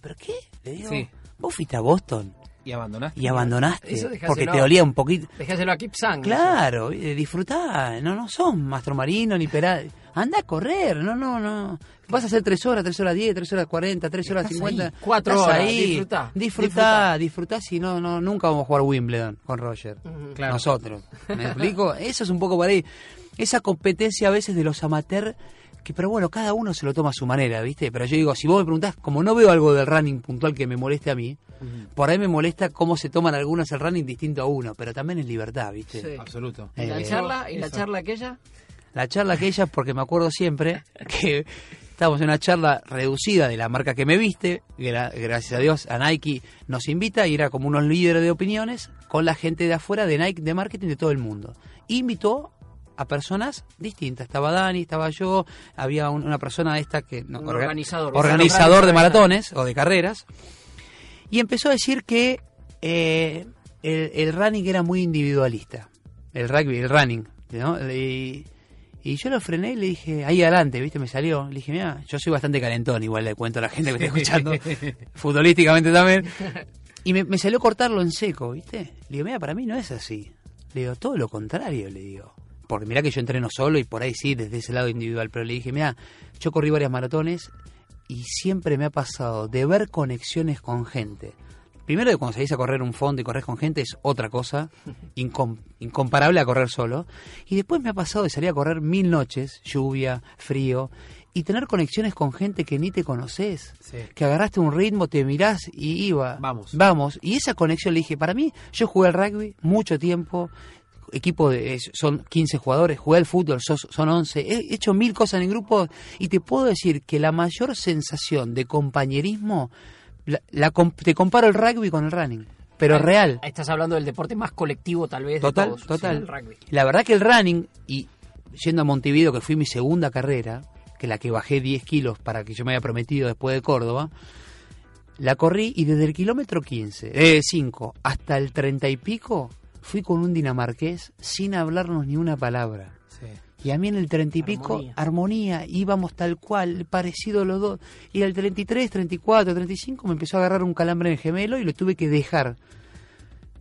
¿pero 0.00 0.14
qué? 0.14 0.34
Le 0.62 0.72
digo, 0.72 0.88
Sí. 0.90 1.08
vos 1.38 1.52
fuiste 1.52 1.76
a 1.76 1.80
Boston 1.80 2.32
¿Y 2.64 2.72
abandonaste? 2.72 3.18
y 3.20 3.26
abandonaste 3.26 3.94
Eso 3.94 4.08
porque 4.26 4.46
te 4.46 4.58
dolía 4.58 4.82
un 4.84 4.92
poquito. 4.94 5.26
Dejáselo 5.38 5.72
a 5.72 5.76
Kip 5.76 5.92
Sang. 5.94 6.20
Claro, 6.22 6.92
eh, 6.92 7.14
disfrutá, 7.14 8.00
no, 8.00 8.14
no 8.14 8.28
son 8.28 8.62
mastromarino 8.62 9.38
ni 9.38 9.46
peral. 9.48 9.90
Anda 10.14 10.40
a 10.40 10.42
correr, 10.42 10.96
no, 10.98 11.14
no, 11.14 11.38
no. 11.38 11.78
Vas 12.08 12.24
a 12.24 12.26
hacer 12.26 12.42
tres 12.42 12.66
horas, 12.66 12.82
tres 12.82 12.98
horas 13.00 13.14
diez, 13.14 13.34
tres 13.34 13.52
horas 13.52 13.66
cuarenta, 13.66 14.10
tres 14.10 14.28
horas 14.30 14.42
Estás 14.44 14.56
cincuenta. 14.56 14.84
ahí, 14.86 14.92
cuatro 15.00 15.32
Estás 15.34 15.46
horas, 15.48 15.60
ahí. 15.60 15.86
disfrutá, 15.86 16.30
Disfrutá, 16.34 17.18
disfrutá, 17.18 17.60
si 17.60 17.78
no, 17.80 18.00
no, 18.00 18.20
nunca 18.20 18.48
vamos 18.48 18.64
a 18.64 18.66
jugar 18.66 18.82
Wimbledon 18.82 19.38
con 19.46 19.58
Roger. 19.58 19.96
Claro. 20.34 20.54
Nosotros. 20.54 21.02
¿Me 21.28 21.44
explico? 21.44 21.94
Eso 21.98 22.24
es 22.24 22.30
un 22.30 22.38
poco 22.40 22.58
para 22.58 22.72
ahí. 22.72 22.84
Esa 23.38 23.60
competencia 23.60 24.28
a 24.28 24.32
veces 24.32 24.54
de 24.56 24.64
los 24.64 24.82
amateurs, 24.82 25.34
que 25.82 25.92
pero 25.94 26.08
bueno, 26.10 26.28
cada 26.28 26.52
uno 26.54 26.72
se 26.74 26.84
lo 26.86 26.92
toma 26.94 27.10
a 27.10 27.12
su 27.12 27.26
manera, 27.26 27.60
¿viste? 27.62 27.90
Pero 27.92 28.04
yo 28.04 28.16
digo, 28.16 28.34
si 28.34 28.46
vos 28.46 28.58
me 28.58 28.64
preguntás, 28.64 28.96
como 28.96 29.22
no 29.22 29.34
veo 29.34 29.50
algo 29.50 29.72
del 29.72 29.86
running 29.86 30.20
puntual 30.20 30.54
que 30.54 30.66
me 30.66 30.76
moleste 30.76 31.10
a 31.10 31.14
mí, 31.14 31.36
por 31.94 32.08
ahí 32.10 32.18
me 32.18 32.28
molesta 32.28 32.70
cómo 32.70 32.96
se 32.96 33.10
toman 33.10 33.34
algunos 33.34 33.70
el 33.72 33.80
running 33.80 34.06
distinto 34.06 34.42
a 34.42 34.46
uno, 34.46 34.74
pero 34.74 34.92
también 34.94 35.18
es 35.18 35.26
libertad, 35.26 35.72
¿viste? 35.72 36.00
Sí. 36.00 36.08
Absoluto. 36.18 36.70
¿Y 36.76 36.86
la 36.86 37.00
Eh, 37.00 37.04
charla? 37.04 37.50
¿Y 37.50 37.58
la 37.58 37.70
charla 37.70 37.98
aquella? 37.98 38.38
La 38.94 39.06
charla 39.08 39.34
aquella, 39.34 39.66
porque 39.66 39.92
me 39.94 40.00
acuerdo 40.00 40.30
siempre 40.30 40.82
que 41.20 41.44
estábamos 41.90 42.20
en 42.22 42.28
una 42.28 42.38
charla 42.38 42.82
reducida 42.86 43.46
de 43.46 43.56
la 43.58 43.68
marca 43.68 43.94
que 43.94 44.06
me 44.06 44.16
viste, 44.16 44.62
gra- 44.78 45.12
gracias 45.14 45.52
a 45.52 45.58
Dios 45.62 45.86
a 45.90 45.98
Nike 45.98 46.40
nos 46.66 46.88
invita 46.88 47.26
y 47.26 47.34
era 47.34 47.50
como 47.50 47.68
unos 47.68 47.84
líderes 47.84 48.22
de 48.22 48.30
opiniones 48.30 48.90
con 49.08 49.24
la 49.26 49.34
gente 49.34 49.66
de 49.68 49.74
afuera 49.74 50.06
de 50.06 50.16
Nike, 50.18 50.40
de 50.42 50.54
marketing 50.54 50.88
de 50.88 50.96
todo 50.96 51.10
el 51.10 51.18
mundo. 51.18 51.52
Invitó 51.88 52.52
a 53.00 53.06
personas 53.06 53.64
distintas, 53.78 54.26
estaba 54.26 54.52
Dani, 54.52 54.82
estaba 54.82 55.10
yo, 55.10 55.46
había 55.76 56.10
un- 56.10 56.24
una 56.24 56.38
persona 56.38 56.78
esta 56.78 57.02
que... 57.02 57.22
no, 57.24 57.40
Un 57.40 57.46
orga- 57.46 57.62
organizador. 57.64 58.16
organizador 58.16 58.86
de 58.86 58.92
maratones 58.92 59.52
o 59.54 59.64
de 59.64 59.74
carreras, 59.74 60.26
y 61.30 61.38
empezó 61.40 61.68
a 61.68 61.72
decir 61.72 62.04
que 62.04 62.40
eh, 62.82 63.46
el, 63.82 64.10
el 64.14 64.32
running 64.32 64.66
era 64.66 64.82
muy 64.82 65.02
individualista, 65.02 65.88
el 66.34 66.48
rugby, 66.48 66.78
el 66.78 66.88
running, 66.88 67.28
¿no? 67.52 67.78
Y, 67.92 68.46
y 69.02 69.16
yo 69.16 69.30
lo 69.30 69.40
frené 69.40 69.72
y 69.72 69.76
le 69.76 69.86
dije, 69.86 70.24
ahí 70.24 70.42
adelante, 70.42 70.80
¿viste? 70.80 70.98
Me 70.98 71.06
salió. 71.08 71.48
Le 71.48 71.54
dije, 71.56 71.72
mira, 71.72 72.02
yo 72.06 72.18
soy 72.18 72.30
bastante 72.32 72.60
calentón, 72.60 73.02
igual 73.02 73.24
le 73.24 73.34
cuento 73.34 73.58
a 73.58 73.62
la 73.62 73.68
gente 73.70 73.90
que 73.96 74.04
está 74.04 74.06
escuchando, 74.18 74.52
futbolísticamente 75.14 75.90
también. 75.92 76.26
Y 77.04 77.12
me, 77.14 77.24
me 77.24 77.38
salió 77.38 77.58
cortarlo 77.58 78.02
en 78.02 78.12
seco, 78.12 78.50
¿viste? 78.50 78.92
Le 79.08 79.16
digo, 79.16 79.24
mira, 79.24 79.38
para 79.38 79.54
mí 79.54 79.64
no 79.66 79.74
es 79.76 79.90
así. 79.90 80.30
Le 80.74 80.82
digo, 80.82 80.96
todo 80.96 81.16
lo 81.16 81.28
contrario, 81.28 81.88
le 81.90 82.00
digo. 82.00 82.34
Porque 82.70 82.86
mira 82.86 83.02
que 83.02 83.10
yo 83.10 83.20
entreno 83.20 83.48
solo 83.50 83.78
y 83.78 83.84
por 83.84 84.02
ahí 84.02 84.14
sí, 84.14 84.34
desde 84.36 84.58
ese 84.58 84.72
lado 84.72 84.88
individual. 84.88 85.28
Pero 85.30 85.44
le 85.44 85.54
dije, 85.54 85.72
mira, 85.72 85.96
yo 86.38 86.52
corrí 86.52 86.70
varias 86.70 86.90
maratones 86.90 87.50
y 88.08 88.22
siempre 88.24 88.78
me 88.78 88.84
ha 88.84 88.90
pasado 88.90 89.48
de 89.48 89.66
ver 89.66 89.90
conexiones 89.90 90.60
con 90.60 90.86
gente. 90.86 91.32
Primero 91.84 92.08
de 92.10 92.16
cuando 92.16 92.34
salís 92.34 92.52
a 92.52 92.56
correr 92.56 92.82
un 92.82 92.92
fondo 92.92 93.20
y 93.20 93.24
corres 93.24 93.44
con 93.44 93.56
gente 93.56 93.80
es 93.80 93.96
otra 94.02 94.28
cosa, 94.30 94.70
incom- 95.16 95.58
incomparable 95.80 96.38
a 96.38 96.44
correr 96.44 96.68
solo. 96.68 97.06
Y 97.46 97.56
después 97.56 97.80
me 97.80 97.88
ha 97.90 97.94
pasado 97.94 98.22
de 98.22 98.30
salir 98.30 98.48
a 98.50 98.54
correr 98.54 98.80
mil 98.80 99.10
noches, 99.10 99.60
lluvia, 99.64 100.22
frío, 100.38 100.90
y 101.34 101.42
tener 101.44 101.66
conexiones 101.66 102.14
con 102.14 102.32
gente 102.32 102.64
que 102.64 102.78
ni 102.78 102.90
te 102.92 103.02
conoces. 103.02 103.74
Sí. 103.80 103.98
Que 104.14 104.24
agarraste 104.24 104.60
un 104.60 104.72
ritmo, 104.72 105.08
te 105.08 105.24
mirás 105.24 105.68
y 105.72 106.04
iba. 106.06 106.36
Vamos. 106.40 106.76
Vamos. 106.76 107.18
Y 107.22 107.34
esa 107.34 107.54
conexión 107.54 107.94
le 107.94 108.00
dije, 108.00 108.16
para 108.16 108.34
mí, 108.34 108.52
yo 108.72 108.86
jugué 108.86 109.08
al 109.08 109.14
rugby 109.14 109.54
mucho 109.62 109.98
tiempo, 109.98 110.50
equipo 111.12 111.50
de 111.50 111.78
son 111.92 112.24
15 112.28 112.58
jugadores, 112.58 112.98
jugué 112.98 113.18
al 113.18 113.26
fútbol, 113.26 113.60
sos- 113.60 113.88
son 113.90 114.08
11, 114.08 114.40
he 114.40 114.74
hecho 114.74 114.94
mil 114.94 115.12
cosas 115.14 115.34
en 115.38 115.42
el 115.44 115.48
grupo 115.50 115.88
y 116.18 116.28
te 116.28 116.40
puedo 116.40 116.64
decir 116.66 117.02
que 117.02 117.18
la 117.18 117.32
mayor 117.32 117.76
sensación 117.76 118.54
de 118.54 118.64
compañerismo, 118.66 119.70
la, 120.26 120.40
la 120.50 120.70
com- 120.70 120.90
te 120.92 121.14
comparo 121.14 121.46
el 121.48 121.54
rugby 121.54 121.90
con 121.90 122.04
el 122.04 122.10
running, 122.12 122.46
pero 122.76 122.98
real. 122.98 123.40
Estás 123.42 123.68
hablando 123.68 123.94
del 123.96 124.04
deporte 124.04 124.34
más 124.36 124.52
colectivo, 124.52 125.08
tal 125.08 125.24
vez. 125.24 125.34
de 125.34 125.40
Total, 125.40 125.68
todos, 125.70 125.86
total. 125.86 126.16
el 126.18 126.26
rugby. 126.28 126.56
La 126.70 126.84
verdad 126.84 127.04
que 127.04 127.12
el 127.14 127.20
running, 127.20 127.66
y 127.86 128.08
yendo 128.64 128.82
a 128.82 128.84
Montevideo, 128.84 129.32
que 129.32 129.40
fui 129.40 129.56
mi 129.56 129.66
segunda 129.66 130.10
carrera, 130.10 130.62
que 130.98 131.06
la 131.06 131.18
que 131.18 131.30
bajé 131.30 131.60
10 131.60 131.82
kilos 131.84 132.18
para 132.18 132.44
que 132.44 132.52
yo 132.54 132.64
me 132.64 132.72
había 132.72 132.80
prometido 132.80 133.26
después 133.28 133.54
de 133.54 133.62
Córdoba, 133.62 134.10
la 135.18 135.34
corrí 135.36 135.72
y 135.76 135.84
desde 135.84 136.04
el 136.04 136.14
kilómetro 136.14 136.62
15, 136.62 137.10
eh, 137.14 137.40
5 137.42 137.94
hasta 138.02 138.38
el 138.38 138.52
30 138.52 138.88
y 138.88 138.96
pico, 138.96 139.50
fui 139.90 140.02
con 140.02 140.20
un 140.20 140.32
dinamarqués 140.32 141.12
sin 141.18 141.56
hablarnos 141.56 142.06
ni 142.06 142.16
una 142.16 142.36
palabra. 142.36 142.92
Sí. 143.08 143.26
Y 143.64 143.72
a 143.72 143.78
mí 143.78 143.88
en 143.88 143.96
el 143.96 144.08
30 144.08 144.38
y 144.38 144.42
pico, 144.44 144.74
Armonía. 144.74 144.94
armonía, 144.96 145.64
íbamos 145.66 146.14
tal 146.14 146.36
cual, 146.36 146.86
parecido 146.88 147.44
los 147.44 147.60
dos. 147.60 147.80
Y 148.12 148.22
al 148.22 148.32
33, 148.32 148.88
34, 148.88 149.52
35 149.52 150.06
me 150.06 150.12
empezó 150.12 150.36
a 150.36 150.40
agarrar 150.40 150.62
un 150.62 150.74
calambre 150.74 151.08
en 151.08 151.14
el 151.14 151.18
gemelo 151.18 151.58
y 151.58 151.64
lo 151.64 151.74
tuve 151.74 151.96
que 151.96 152.08
dejar. 152.08 152.56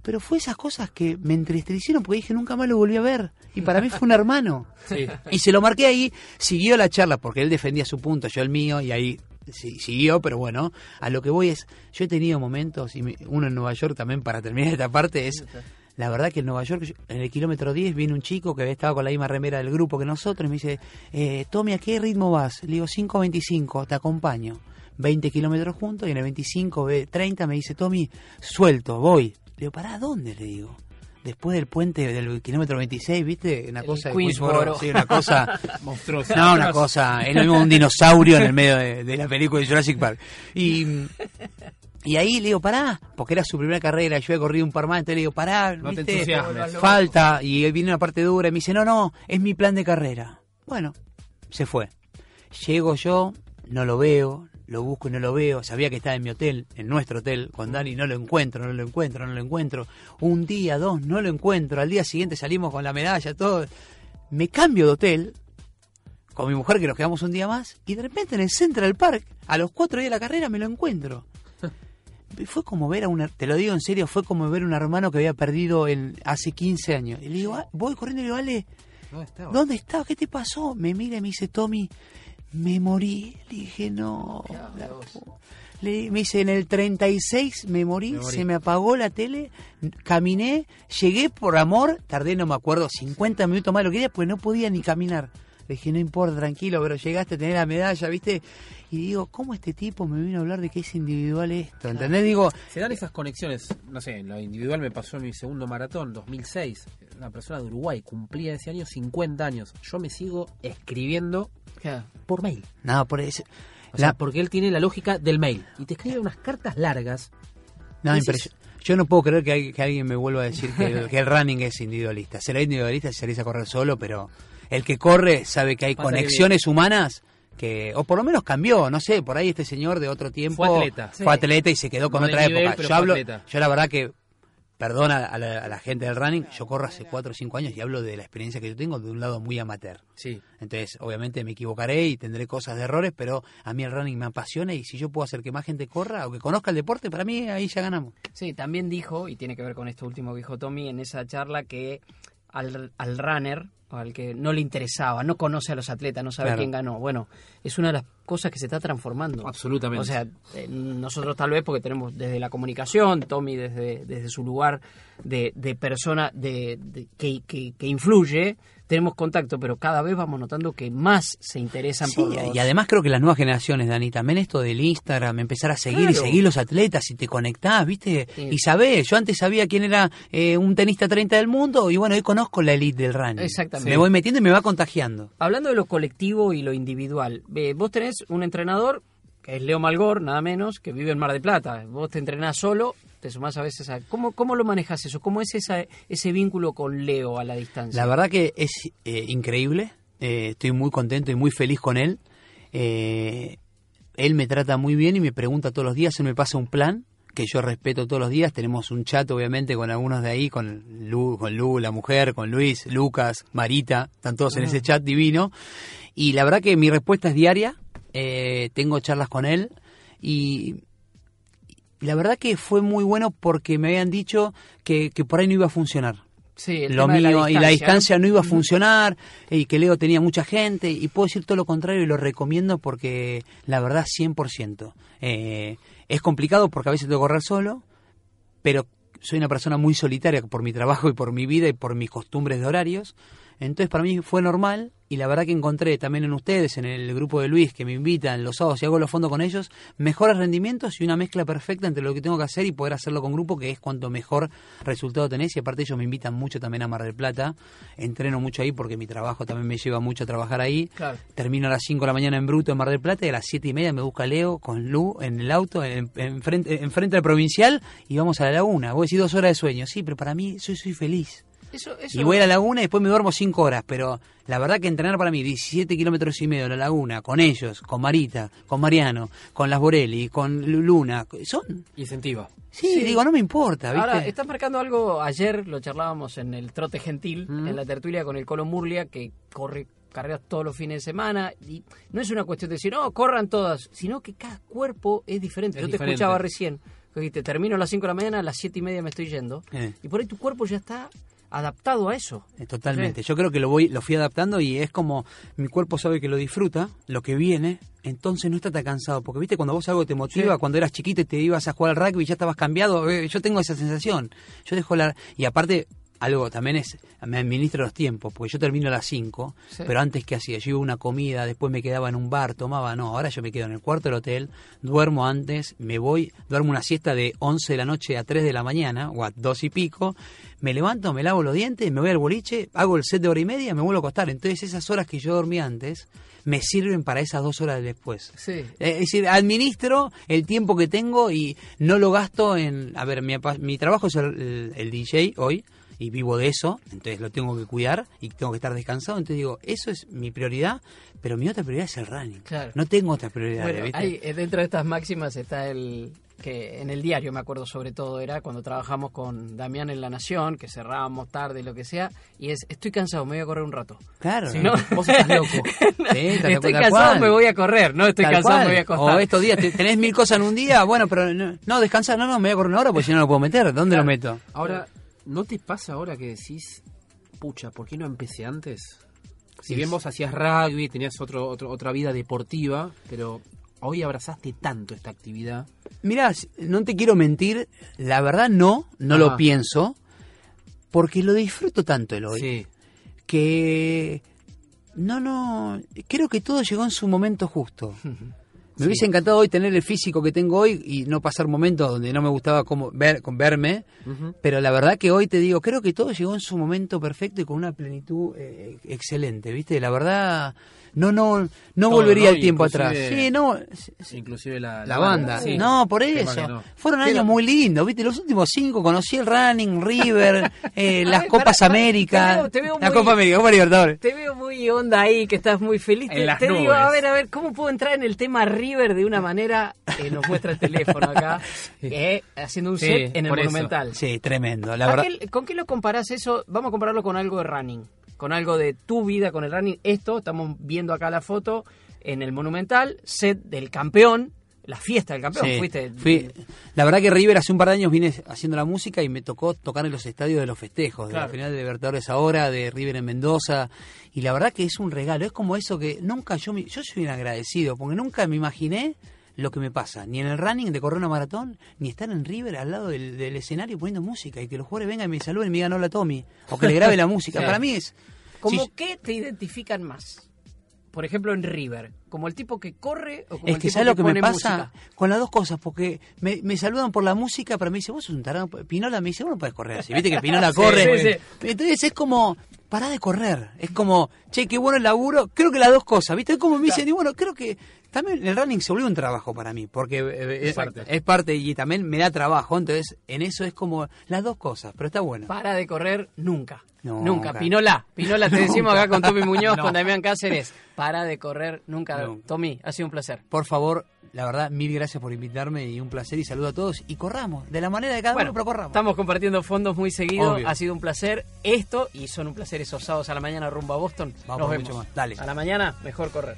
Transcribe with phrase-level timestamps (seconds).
[0.04, 3.32] Pero fue esas cosas que me entristecieron porque dije nunca más lo volví a ver.
[3.56, 4.68] Y para mí fue un hermano.
[4.90, 5.06] Sí.
[5.30, 8.50] Y se lo marqué ahí, siguió la charla porque él defendía su punto, yo el
[8.50, 9.20] mío, y ahí
[9.52, 13.48] sí, siguió, pero bueno, a lo que voy es, yo he tenido momentos, y uno
[13.48, 15.46] en Nueva York también para terminar esta parte es,
[16.00, 18.62] la verdad que en Nueva York, yo- en el kilómetro 10, viene un chico que
[18.64, 20.80] había estado con la misma remera del grupo que nosotros, y me dice,
[21.12, 22.64] eh, Tommy, ¿a qué ritmo vas?
[22.64, 24.58] Le digo, 5.25, te acompaño.
[24.98, 28.10] 20 kilómetros juntos, y en el 25, ve- 30 me dice, Tommy,
[28.42, 29.28] suelto, voy.
[29.58, 30.36] Le digo, ¿para dónde?
[30.36, 30.76] Le digo.
[31.24, 33.66] Después del puente del kilómetro 26, ¿viste?
[33.70, 34.76] Una El cosa de Queensboro.
[34.80, 36.34] Sí, una cosa Monstruoso.
[36.34, 39.60] no, una cosa, es lo mismo un dinosaurio en el medio de, de la película
[39.60, 40.18] de Jurassic Park.
[40.56, 40.86] Y,
[42.06, 44.88] Y ahí le digo, pará, porque era su primera carrera, yo he corrido un par
[44.88, 46.14] más, entonces le digo, pará, No te ¿viste?
[46.14, 46.78] entusiasmes.
[46.78, 49.84] falta, y viene una parte dura, y me dice, no, no, es mi plan de
[49.84, 50.40] carrera.
[50.66, 50.94] Bueno,
[51.50, 51.90] se fue.
[52.66, 53.34] Llego yo,
[53.68, 56.68] no lo veo, lo busco y no lo veo, sabía que estaba en mi hotel,
[56.76, 59.86] en nuestro hotel, con Dani, no lo encuentro, no lo encuentro, no lo encuentro.
[60.22, 63.66] Un día, dos, no lo encuentro, al día siguiente salimos con la medalla, todo.
[64.32, 65.34] Me cambio de hotel,
[66.34, 68.96] con mi mujer que nos quedamos un día más, y de repente en el Central
[68.96, 71.26] Park, a los cuatro días de la carrera, me lo encuentro.
[72.46, 74.74] Fue como ver a un, te lo digo en serio, fue como ver a un
[74.74, 77.20] hermano que había perdido en, hace 15 años.
[77.22, 78.66] Y le digo, ah, voy corriendo y le digo, Ale,
[79.12, 79.52] ¿Dónde estaba?
[79.52, 80.06] ¿dónde estaba?
[80.06, 80.76] ¿Qué te pasó?
[80.76, 81.90] Me mira y me dice, Tommy,
[82.54, 83.36] me morí.
[83.50, 84.44] Le dije, no.
[84.78, 85.34] la pu-".
[85.82, 88.36] Le- me dice, en el 36 me morí, Me morí.
[88.36, 89.50] se me apagó la tele,
[90.04, 90.68] caminé,
[91.02, 94.28] llegué por amor, tardé, no me acuerdo, 50 minutos más de lo que quería, porque
[94.28, 95.30] no podía ni caminar.
[95.70, 98.42] Le dije, no importa, tranquilo, pero llegaste a tener la medalla, ¿viste?
[98.90, 101.90] Y digo, ¿cómo este tipo me vino a hablar de que es individual esto?
[101.90, 102.24] ¿Entendés?
[102.24, 105.68] Digo, Se dan esas conexiones, no sé, en lo individual me pasó en mi segundo
[105.68, 106.86] maratón, 2006.
[107.18, 109.74] Una persona de Uruguay cumplía ese año 50 años.
[109.84, 111.52] Yo me sigo escribiendo
[112.26, 112.66] por mail.
[112.84, 113.44] nada, por eso.
[113.94, 115.64] O sea, La- porque él tiene la lógica del mail.
[115.78, 117.30] Y te escribe unas cartas largas.
[118.04, 118.52] No, Dices- impresio-
[118.84, 121.26] Yo no puedo creer que, hay- que alguien me vuelva a decir que que el
[121.26, 122.40] running es individualista.
[122.42, 124.30] Será individualista si salís a correr solo, pero
[124.70, 127.24] el que corre sabe que hay Pasa que conexiones humanas
[127.58, 130.66] que, o por lo menos cambió, no sé, por ahí este señor de otro tiempo
[130.66, 131.10] Fue atleta.
[131.10, 131.30] fue Sí.
[131.32, 132.84] atleta y se quedó con No otra nivel, época.
[132.88, 133.44] Yo hablo, atleta.
[133.50, 134.12] yo la verdad que,
[134.78, 137.74] perdona a la, a la gente del running, yo corro hace 4 o 5 años
[137.76, 140.00] y hablo de la experiencia que yo tengo de un lado muy amateur.
[140.16, 140.42] Sí.
[140.62, 144.28] Entonces, obviamente me equivocaré y tendré cosas de errores, pero a mí el running me
[144.28, 147.10] apasiona y si yo puedo hacer que más gente corra o que conozca el deporte,
[147.12, 148.14] para mí ahí ya ganamos.
[148.32, 151.26] Sí, también dijo, y tiene que ver con esto último que dijo Tommy en esa
[151.26, 152.00] charla, que
[152.48, 156.50] al, al runner, al que no le interesaba, no conoce a los atletas, no sabe
[156.50, 156.60] Claro.
[156.60, 157.00] quién ganó.
[157.00, 157.28] Bueno,
[157.64, 159.48] es una de las cosas que se está transformando.
[159.48, 160.02] Absolutamente.
[160.02, 160.26] O sea,
[160.56, 164.80] eh, nosotros tal vez porque tenemos desde la comunicación, Tommy desde, desde su lugar
[165.24, 168.58] de, de persona de, de- que, que, que influye,
[168.90, 172.56] tenemos contacto, pero cada vez vamos notando que más se interesan Sí, por los...
[172.56, 176.10] y además creo que las nuevas generaciones, Dani, también esto del Instagram, empezar a seguir
[176.10, 178.28] y seguir los atletas y te conectás, ¿viste?
[178.34, 178.50] Sí.
[178.52, 182.16] Y sabés, yo antes sabía quién era eh, un tenista 30 del mundo y bueno,
[182.16, 183.40] hoy conozco la elite del running.
[183.46, 183.92] Exactamente.
[183.92, 185.30] Me voy metiendo y me va contagiando.
[185.38, 189.04] Hablando de lo colectivo y lo individual, eh, vos tenés un entrenador,
[189.44, 191.86] que es Leo Malgor, nada menos, que vive en Mar de Plata.
[191.88, 194.00] Vos te entrenás solo, te sumás a veces a...
[194.02, 195.20] ¿Cómo, cómo lo manejas eso?
[195.20, 198.02] ¿Cómo es esa, ese vínculo con Leo a la distancia?
[198.02, 198.72] La verdad que es
[199.06, 202.20] eh, increíble, eh, estoy muy contento y muy feliz con él.
[202.72, 203.58] Eh,
[204.16, 206.68] él me trata muy bien y me pregunta todos los días, él me pasa un
[206.68, 208.52] plan que yo respeto todos los días.
[208.52, 212.52] Tenemos un chat, obviamente, con algunos de ahí, con Lu, con Lu, la mujer, con
[212.52, 215.52] Luis, Lucas, Marita, están todos en ese chat divino.
[216.16, 217.76] Y la verdad que mi respuesta es diaria.
[218.14, 219.70] eh, tengo charlas con él
[220.20, 220.76] y, y
[222.00, 225.54] la verdad que fue muy bueno porque me habían dicho que, que por ahí no
[225.54, 226.24] iba a funcionar
[226.60, 229.16] Sí, el lo tema mío y la distancia no iba a funcionar
[229.50, 232.80] y que Leo tenía mucha gente y puedo decir todo lo contrario y lo recomiendo
[232.80, 234.92] porque la verdad 100%.
[235.22, 235.78] Eh,
[236.10, 237.82] es complicado porque a veces tengo que correr solo,
[238.62, 238.86] pero
[239.22, 242.10] soy una persona muy solitaria por mi trabajo y por mi vida y por mis
[242.10, 243.16] costumbres de horarios.
[243.62, 247.14] Entonces para mí fue normal y la verdad que encontré también en ustedes, en el
[247.16, 250.38] grupo de Luis que me invitan los sábados y hago los fondos con ellos, mejores
[250.38, 253.34] rendimientos y una mezcla perfecta entre lo que tengo que hacer y poder hacerlo con
[253.34, 254.50] grupo, que es cuanto mejor
[254.84, 255.56] resultado tenés.
[255.56, 257.56] Y aparte ellos me invitan mucho también a Mar del Plata,
[257.98, 260.88] entreno mucho ahí porque mi trabajo también me lleva mucho a trabajar ahí.
[260.94, 261.18] Claro.
[261.34, 263.34] Termino a las 5 de la mañana en Bruto en Mar del Plata y a
[263.34, 266.84] las 7 y media me busca Leo con Lu en el auto, en, en frente,
[266.84, 268.94] en frente al provincial y vamos a la laguna.
[268.94, 271.46] Vos decís dos horas de sueño, sí, pero para mí soy, soy feliz.
[271.72, 272.20] Eso, eso...
[272.20, 274.88] Y voy a la laguna y después me duermo 5 horas, pero la verdad que
[274.88, 278.82] entrenar para mí 17 kilómetros y medio en la laguna, con ellos, con Marita, con
[278.82, 281.86] Mariano, con las Borelli, con Lu- Luna, son...
[281.96, 282.50] Incentiva.
[282.72, 283.04] Sí, Sí.
[283.04, 284.10] digo, no me importa, ¿viste?
[284.10, 288.38] Ahora, estás marcando algo, ayer lo charlábamos en el Trote Gentil, en la tertulia con
[288.38, 292.44] el Colo Murlia, que corre carreras todos los fines de semana, y no es una
[292.44, 295.78] cuestión de decir, no, corran todas, sino que cada cuerpo es diferente.
[295.78, 296.14] Es Yo te diferente.
[296.16, 296.80] escuchaba recién,
[297.14, 299.10] que dijiste, termino a las 5 de la mañana, a las 7 y media me
[299.10, 299.94] estoy yendo, Eh.
[300.02, 301.10] y por ahí tu cuerpo ya está
[301.52, 302.46] adaptado a eso.
[302.58, 303.22] Eh, Totalmente.
[303.24, 305.26] Yo creo que lo voy, lo fui adaptando y es como
[305.58, 309.22] mi cuerpo sabe que lo disfruta, lo que viene, entonces no está tan cansado.
[309.22, 310.60] Porque viste cuando vos algo te motiva, Sí.
[310.60, 313.28] cuando eras chiquito y te ibas a jugar al rugby y ya estabas cambiado, eh,
[313.28, 314.30] yo tengo esa sensación.
[314.66, 315.88] Yo dejo la y aparte
[316.20, 319.84] algo también es, me administro los tiempos, porque yo termino a las 5, Sí.
[319.88, 322.54] pero antes que hacía, yo iba a una comida, después me quedaba en un bar,
[322.54, 324.50] tomaba, no, ahora yo me quedo en el cuarto del hotel,
[324.82, 328.54] duermo antes, me voy, duermo una siesta de 11 de la noche a 3 de
[328.54, 330.16] la mañana, o a 2 y pico,
[330.62, 333.40] me levanto, me lavo los dientes, me voy al boliche, hago el set de hora
[333.40, 334.30] y media, me vuelvo a acostar.
[334.30, 336.08] Entonces esas horas que yo dormí antes,
[336.46, 338.32] me sirven para esas dos horas de después.
[338.36, 338.64] Sí.
[338.80, 342.94] Es decir, administro el tiempo que tengo y no lo gasto en...
[342.96, 345.64] A ver, mi, mi trabajo es el, el- el DJ hoy
[346.00, 349.18] y vivo de eso, entonces lo tengo que cuidar y tengo que estar descansado.
[349.18, 350.82] Entonces digo, eso es mi prioridad,
[351.22, 352.40] pero mi otra prioridad es el running.
[352.42, 352.72] Claro.
[352.74, 353.64] No tengo otra prioridad.
[353.64, 353.98] Bueno, ¿viste?
[354.00, 357.92] hay, eh, dentro de estas máximas está el que en el diario me acuerdo sobre
[357.92, 362.12] todo era cuando trabajamos con Damián en La Nación, que cerrábamos tarde, lo que sea,
[362.40, 363.98] y es estoy cansado, me voy a correr un rato.
[364.20, 364.50] Claro.
[364.54, 364.72] ¿No?
[364.96, 365.48] Vos estás loco.
[366.14, 367.20] Sí, estoy cansado, cual.
[367.20, 368.68] me voy a correr, no estoy Tal cansado, cual.
[368.68, 369.16] me voy a acostar.
[369.18, 372.16] O estos días te- tenés mil cosas en un día, bueno, pero no, no descansa,
[372.16, 373.74] no, no, me voy a correr una hora porque si no no lo puedo meter.
[373.74, 374.40] ¿Dónde lo meto?
[374.54, 374.88] Ahora,
[375.26, 376.82] ¿no te pasa ahora que decís,
[377.40, 379.00] pucha, ¿por qué no empecé antes?
[379.62, 383.42] Si bien vos hacías rugby, tenías otro, otro- otra vida deportiva, pero
[383.82, 385.68] hoy abrazaste tanto esta actividad.
[386.02, 387.68] Mirá, no te quiero mentir,
[387.98, 389.24] la verdad no, no Ajá.
[389.26, 389.96] lo pienso,
[390.92, 392.68] porque lo disfruto tanto el hoy, Sí.
[393.26, 394.22] que
[394.96, 397.96] no, no, creo que todo llegó en su momento justo.
[398.80, 402.14] Me hubiese encantado hoy tener el físico que tengo hoy y no pasar momentos donde
[402.14, 403.86] no me gustaba cómo ver, con verme,
[404.42, 407.42] pero la verdad que hoy te digo, creo que todo llegó en su momento perfecto
[407.42, 409.80] y con una plenitud eh, excelente, ¿viste?
[409.80, 410.56] La verdad,
[410.94, 412.36] no, no, no Todo, volvería ¿no?
[412.36, 412.96] el tiempo atrás.
[413.10, 413.58] Sí, no,
[414.12, 415.40] Inclusive la, la banda.
[415.42, 415.58] Sí.
[415.58, 416.36] No, por eso.
[416.36, 416.64] que no.
[416.76, 418.04] Fueron años muy lindos, ¿viste?
[418.04, 422.30] Los últimos cinco conocí el Running, River, eh, las ver, Copas pará, América.
[422.34, 424.00] te veo- te veo la muy- Copa América, Copa Libertadores.
[424.00, 426.10] Te veo muy onda ahí, que estás muy feliz.
[426.12, 428.46] En Te, las te digo, a ver, a ver, ¿cómo puedo entrar en el tema
[428.46, 429.76] River de una manera?
[430.00, 431.40] Eh, nos muestra el teléfono acá,
[431.82, 433.36] eh, haciendo un Sí, set en el eso.
[433.44, 433.96] Monumental.
[433.96, 435.04] Sí, tremendo, la ¿A verdad.
[435.20, 436.44] qué- ¿Con qué lo comparás eso?
[436.48, 437.84] Vamos a compararlo con algo de running,
[438.20, 439.80] con algo de tu vida con el running.
[439.84, 441.64] Esto, estamos viendo acá la foto
[442.02, 444.34] en el Monumental, set del campeón,
[444.66, 445.46] la fiesta del campeón.
[445.48, 445.92] Sí, Fuiste.
[445.96, 446.30] fui-
[446.76, 449.22] la verdad que River hace un par de años vine haciendo la música y me
[449.22, 452.70] tocó tocar en los estadios de los festejos, de la final de Libertadores ahora, de
[452.72, 453.70] River en Mendoza,
[454.14, 456.82] y la verdad que es un regalo, es como eso que nunca yo, me- yo
[456.84, 458.96] soy un agradecido, porque nunca me imaginé
[459.40, 462.26] lo que me pasa, ni en el running de correr una maratón, ni estar en
[462.26, 465.20] River al lado del, del escenario poniendo música, y que los jugadores vengan y me
[465.24, 467.46] saluden y me digan hola Tommy, o que le grabe la música, Sí.
[467.46, 467.94] para mí es...
[468.40, 470.26] ¿Cómo si- qué te identifican más?
[470.92, 473.74] Por ejemplo, en River, como el tipo que corre o como Es el que tipo
[473.74, 474.58] ¿sabes lo que me pasa?
[474.72, 474.72] música?
[474.96, 478.06] Con las dos cosas, porque me, me saludan por la música, pero me dice, vos
[478.06, 478.48] sos un tarado.
[478.48, 479.94] Pinola me dice, vos no puedes correr así.
[479.94, 481.00] Viste que Pinola corre.
[481.20, 482.38] sí, Entonces es como,
[482.70, 483.52] pará de correr.
[483.60, 485.28] Es como, che, qué bueno el laburo.
[485.28, 486.34] Creo que las dos cosas, ¿viste?
[486.34, 487.56] Es como me dicen, y bueno, creo que
[487.92, 490.84] también el running se volvió un trabajo para mí, porque eh, es, parte.
[490.88, 492.58] es parte y también me da trabajo.
[492.58, 495.28] Entonces, en eso es como las dos cosas, pero está bueno.
[495.28, 496.64] Para de correr nunca.
[496.82, 497.34] No, nunca.
[497.34, 497.86] Pinola.
[497.94, 499.64] Pinola, te decimos acá con Tommy Muñoz, No.
[499.64, 500.54] con Damián Cáceres.
[500.76, 501.98] Para de correr nunca.
[502.02, 502.20] No.
[502.26, 503.22] Tommy, ha sido un placer.
[503.28, 506.82] Por favor, la verdad, mil gracias por invitarme y un placer y saludo a todos.
[506.88, 508.70] Y corramos, de la manera de cada Bueno, uno, pero corramos.
[508.72, 510.36] estamos compartiendo fondos muy seguido.
[510.36, 510.48] Obvio.
[510.48, 513.74] Ha sido un placer esto y son un placer esos sábados a la mañana rumbo
[513.74, 514.14] a Boston.
[514.26, 514.70] Vamos Nos por vemos.
[514.70, 514.88] mucho más.
[514.96, 515.16] Dale.
[515.20, 516.38] A la mañana, mejor correr.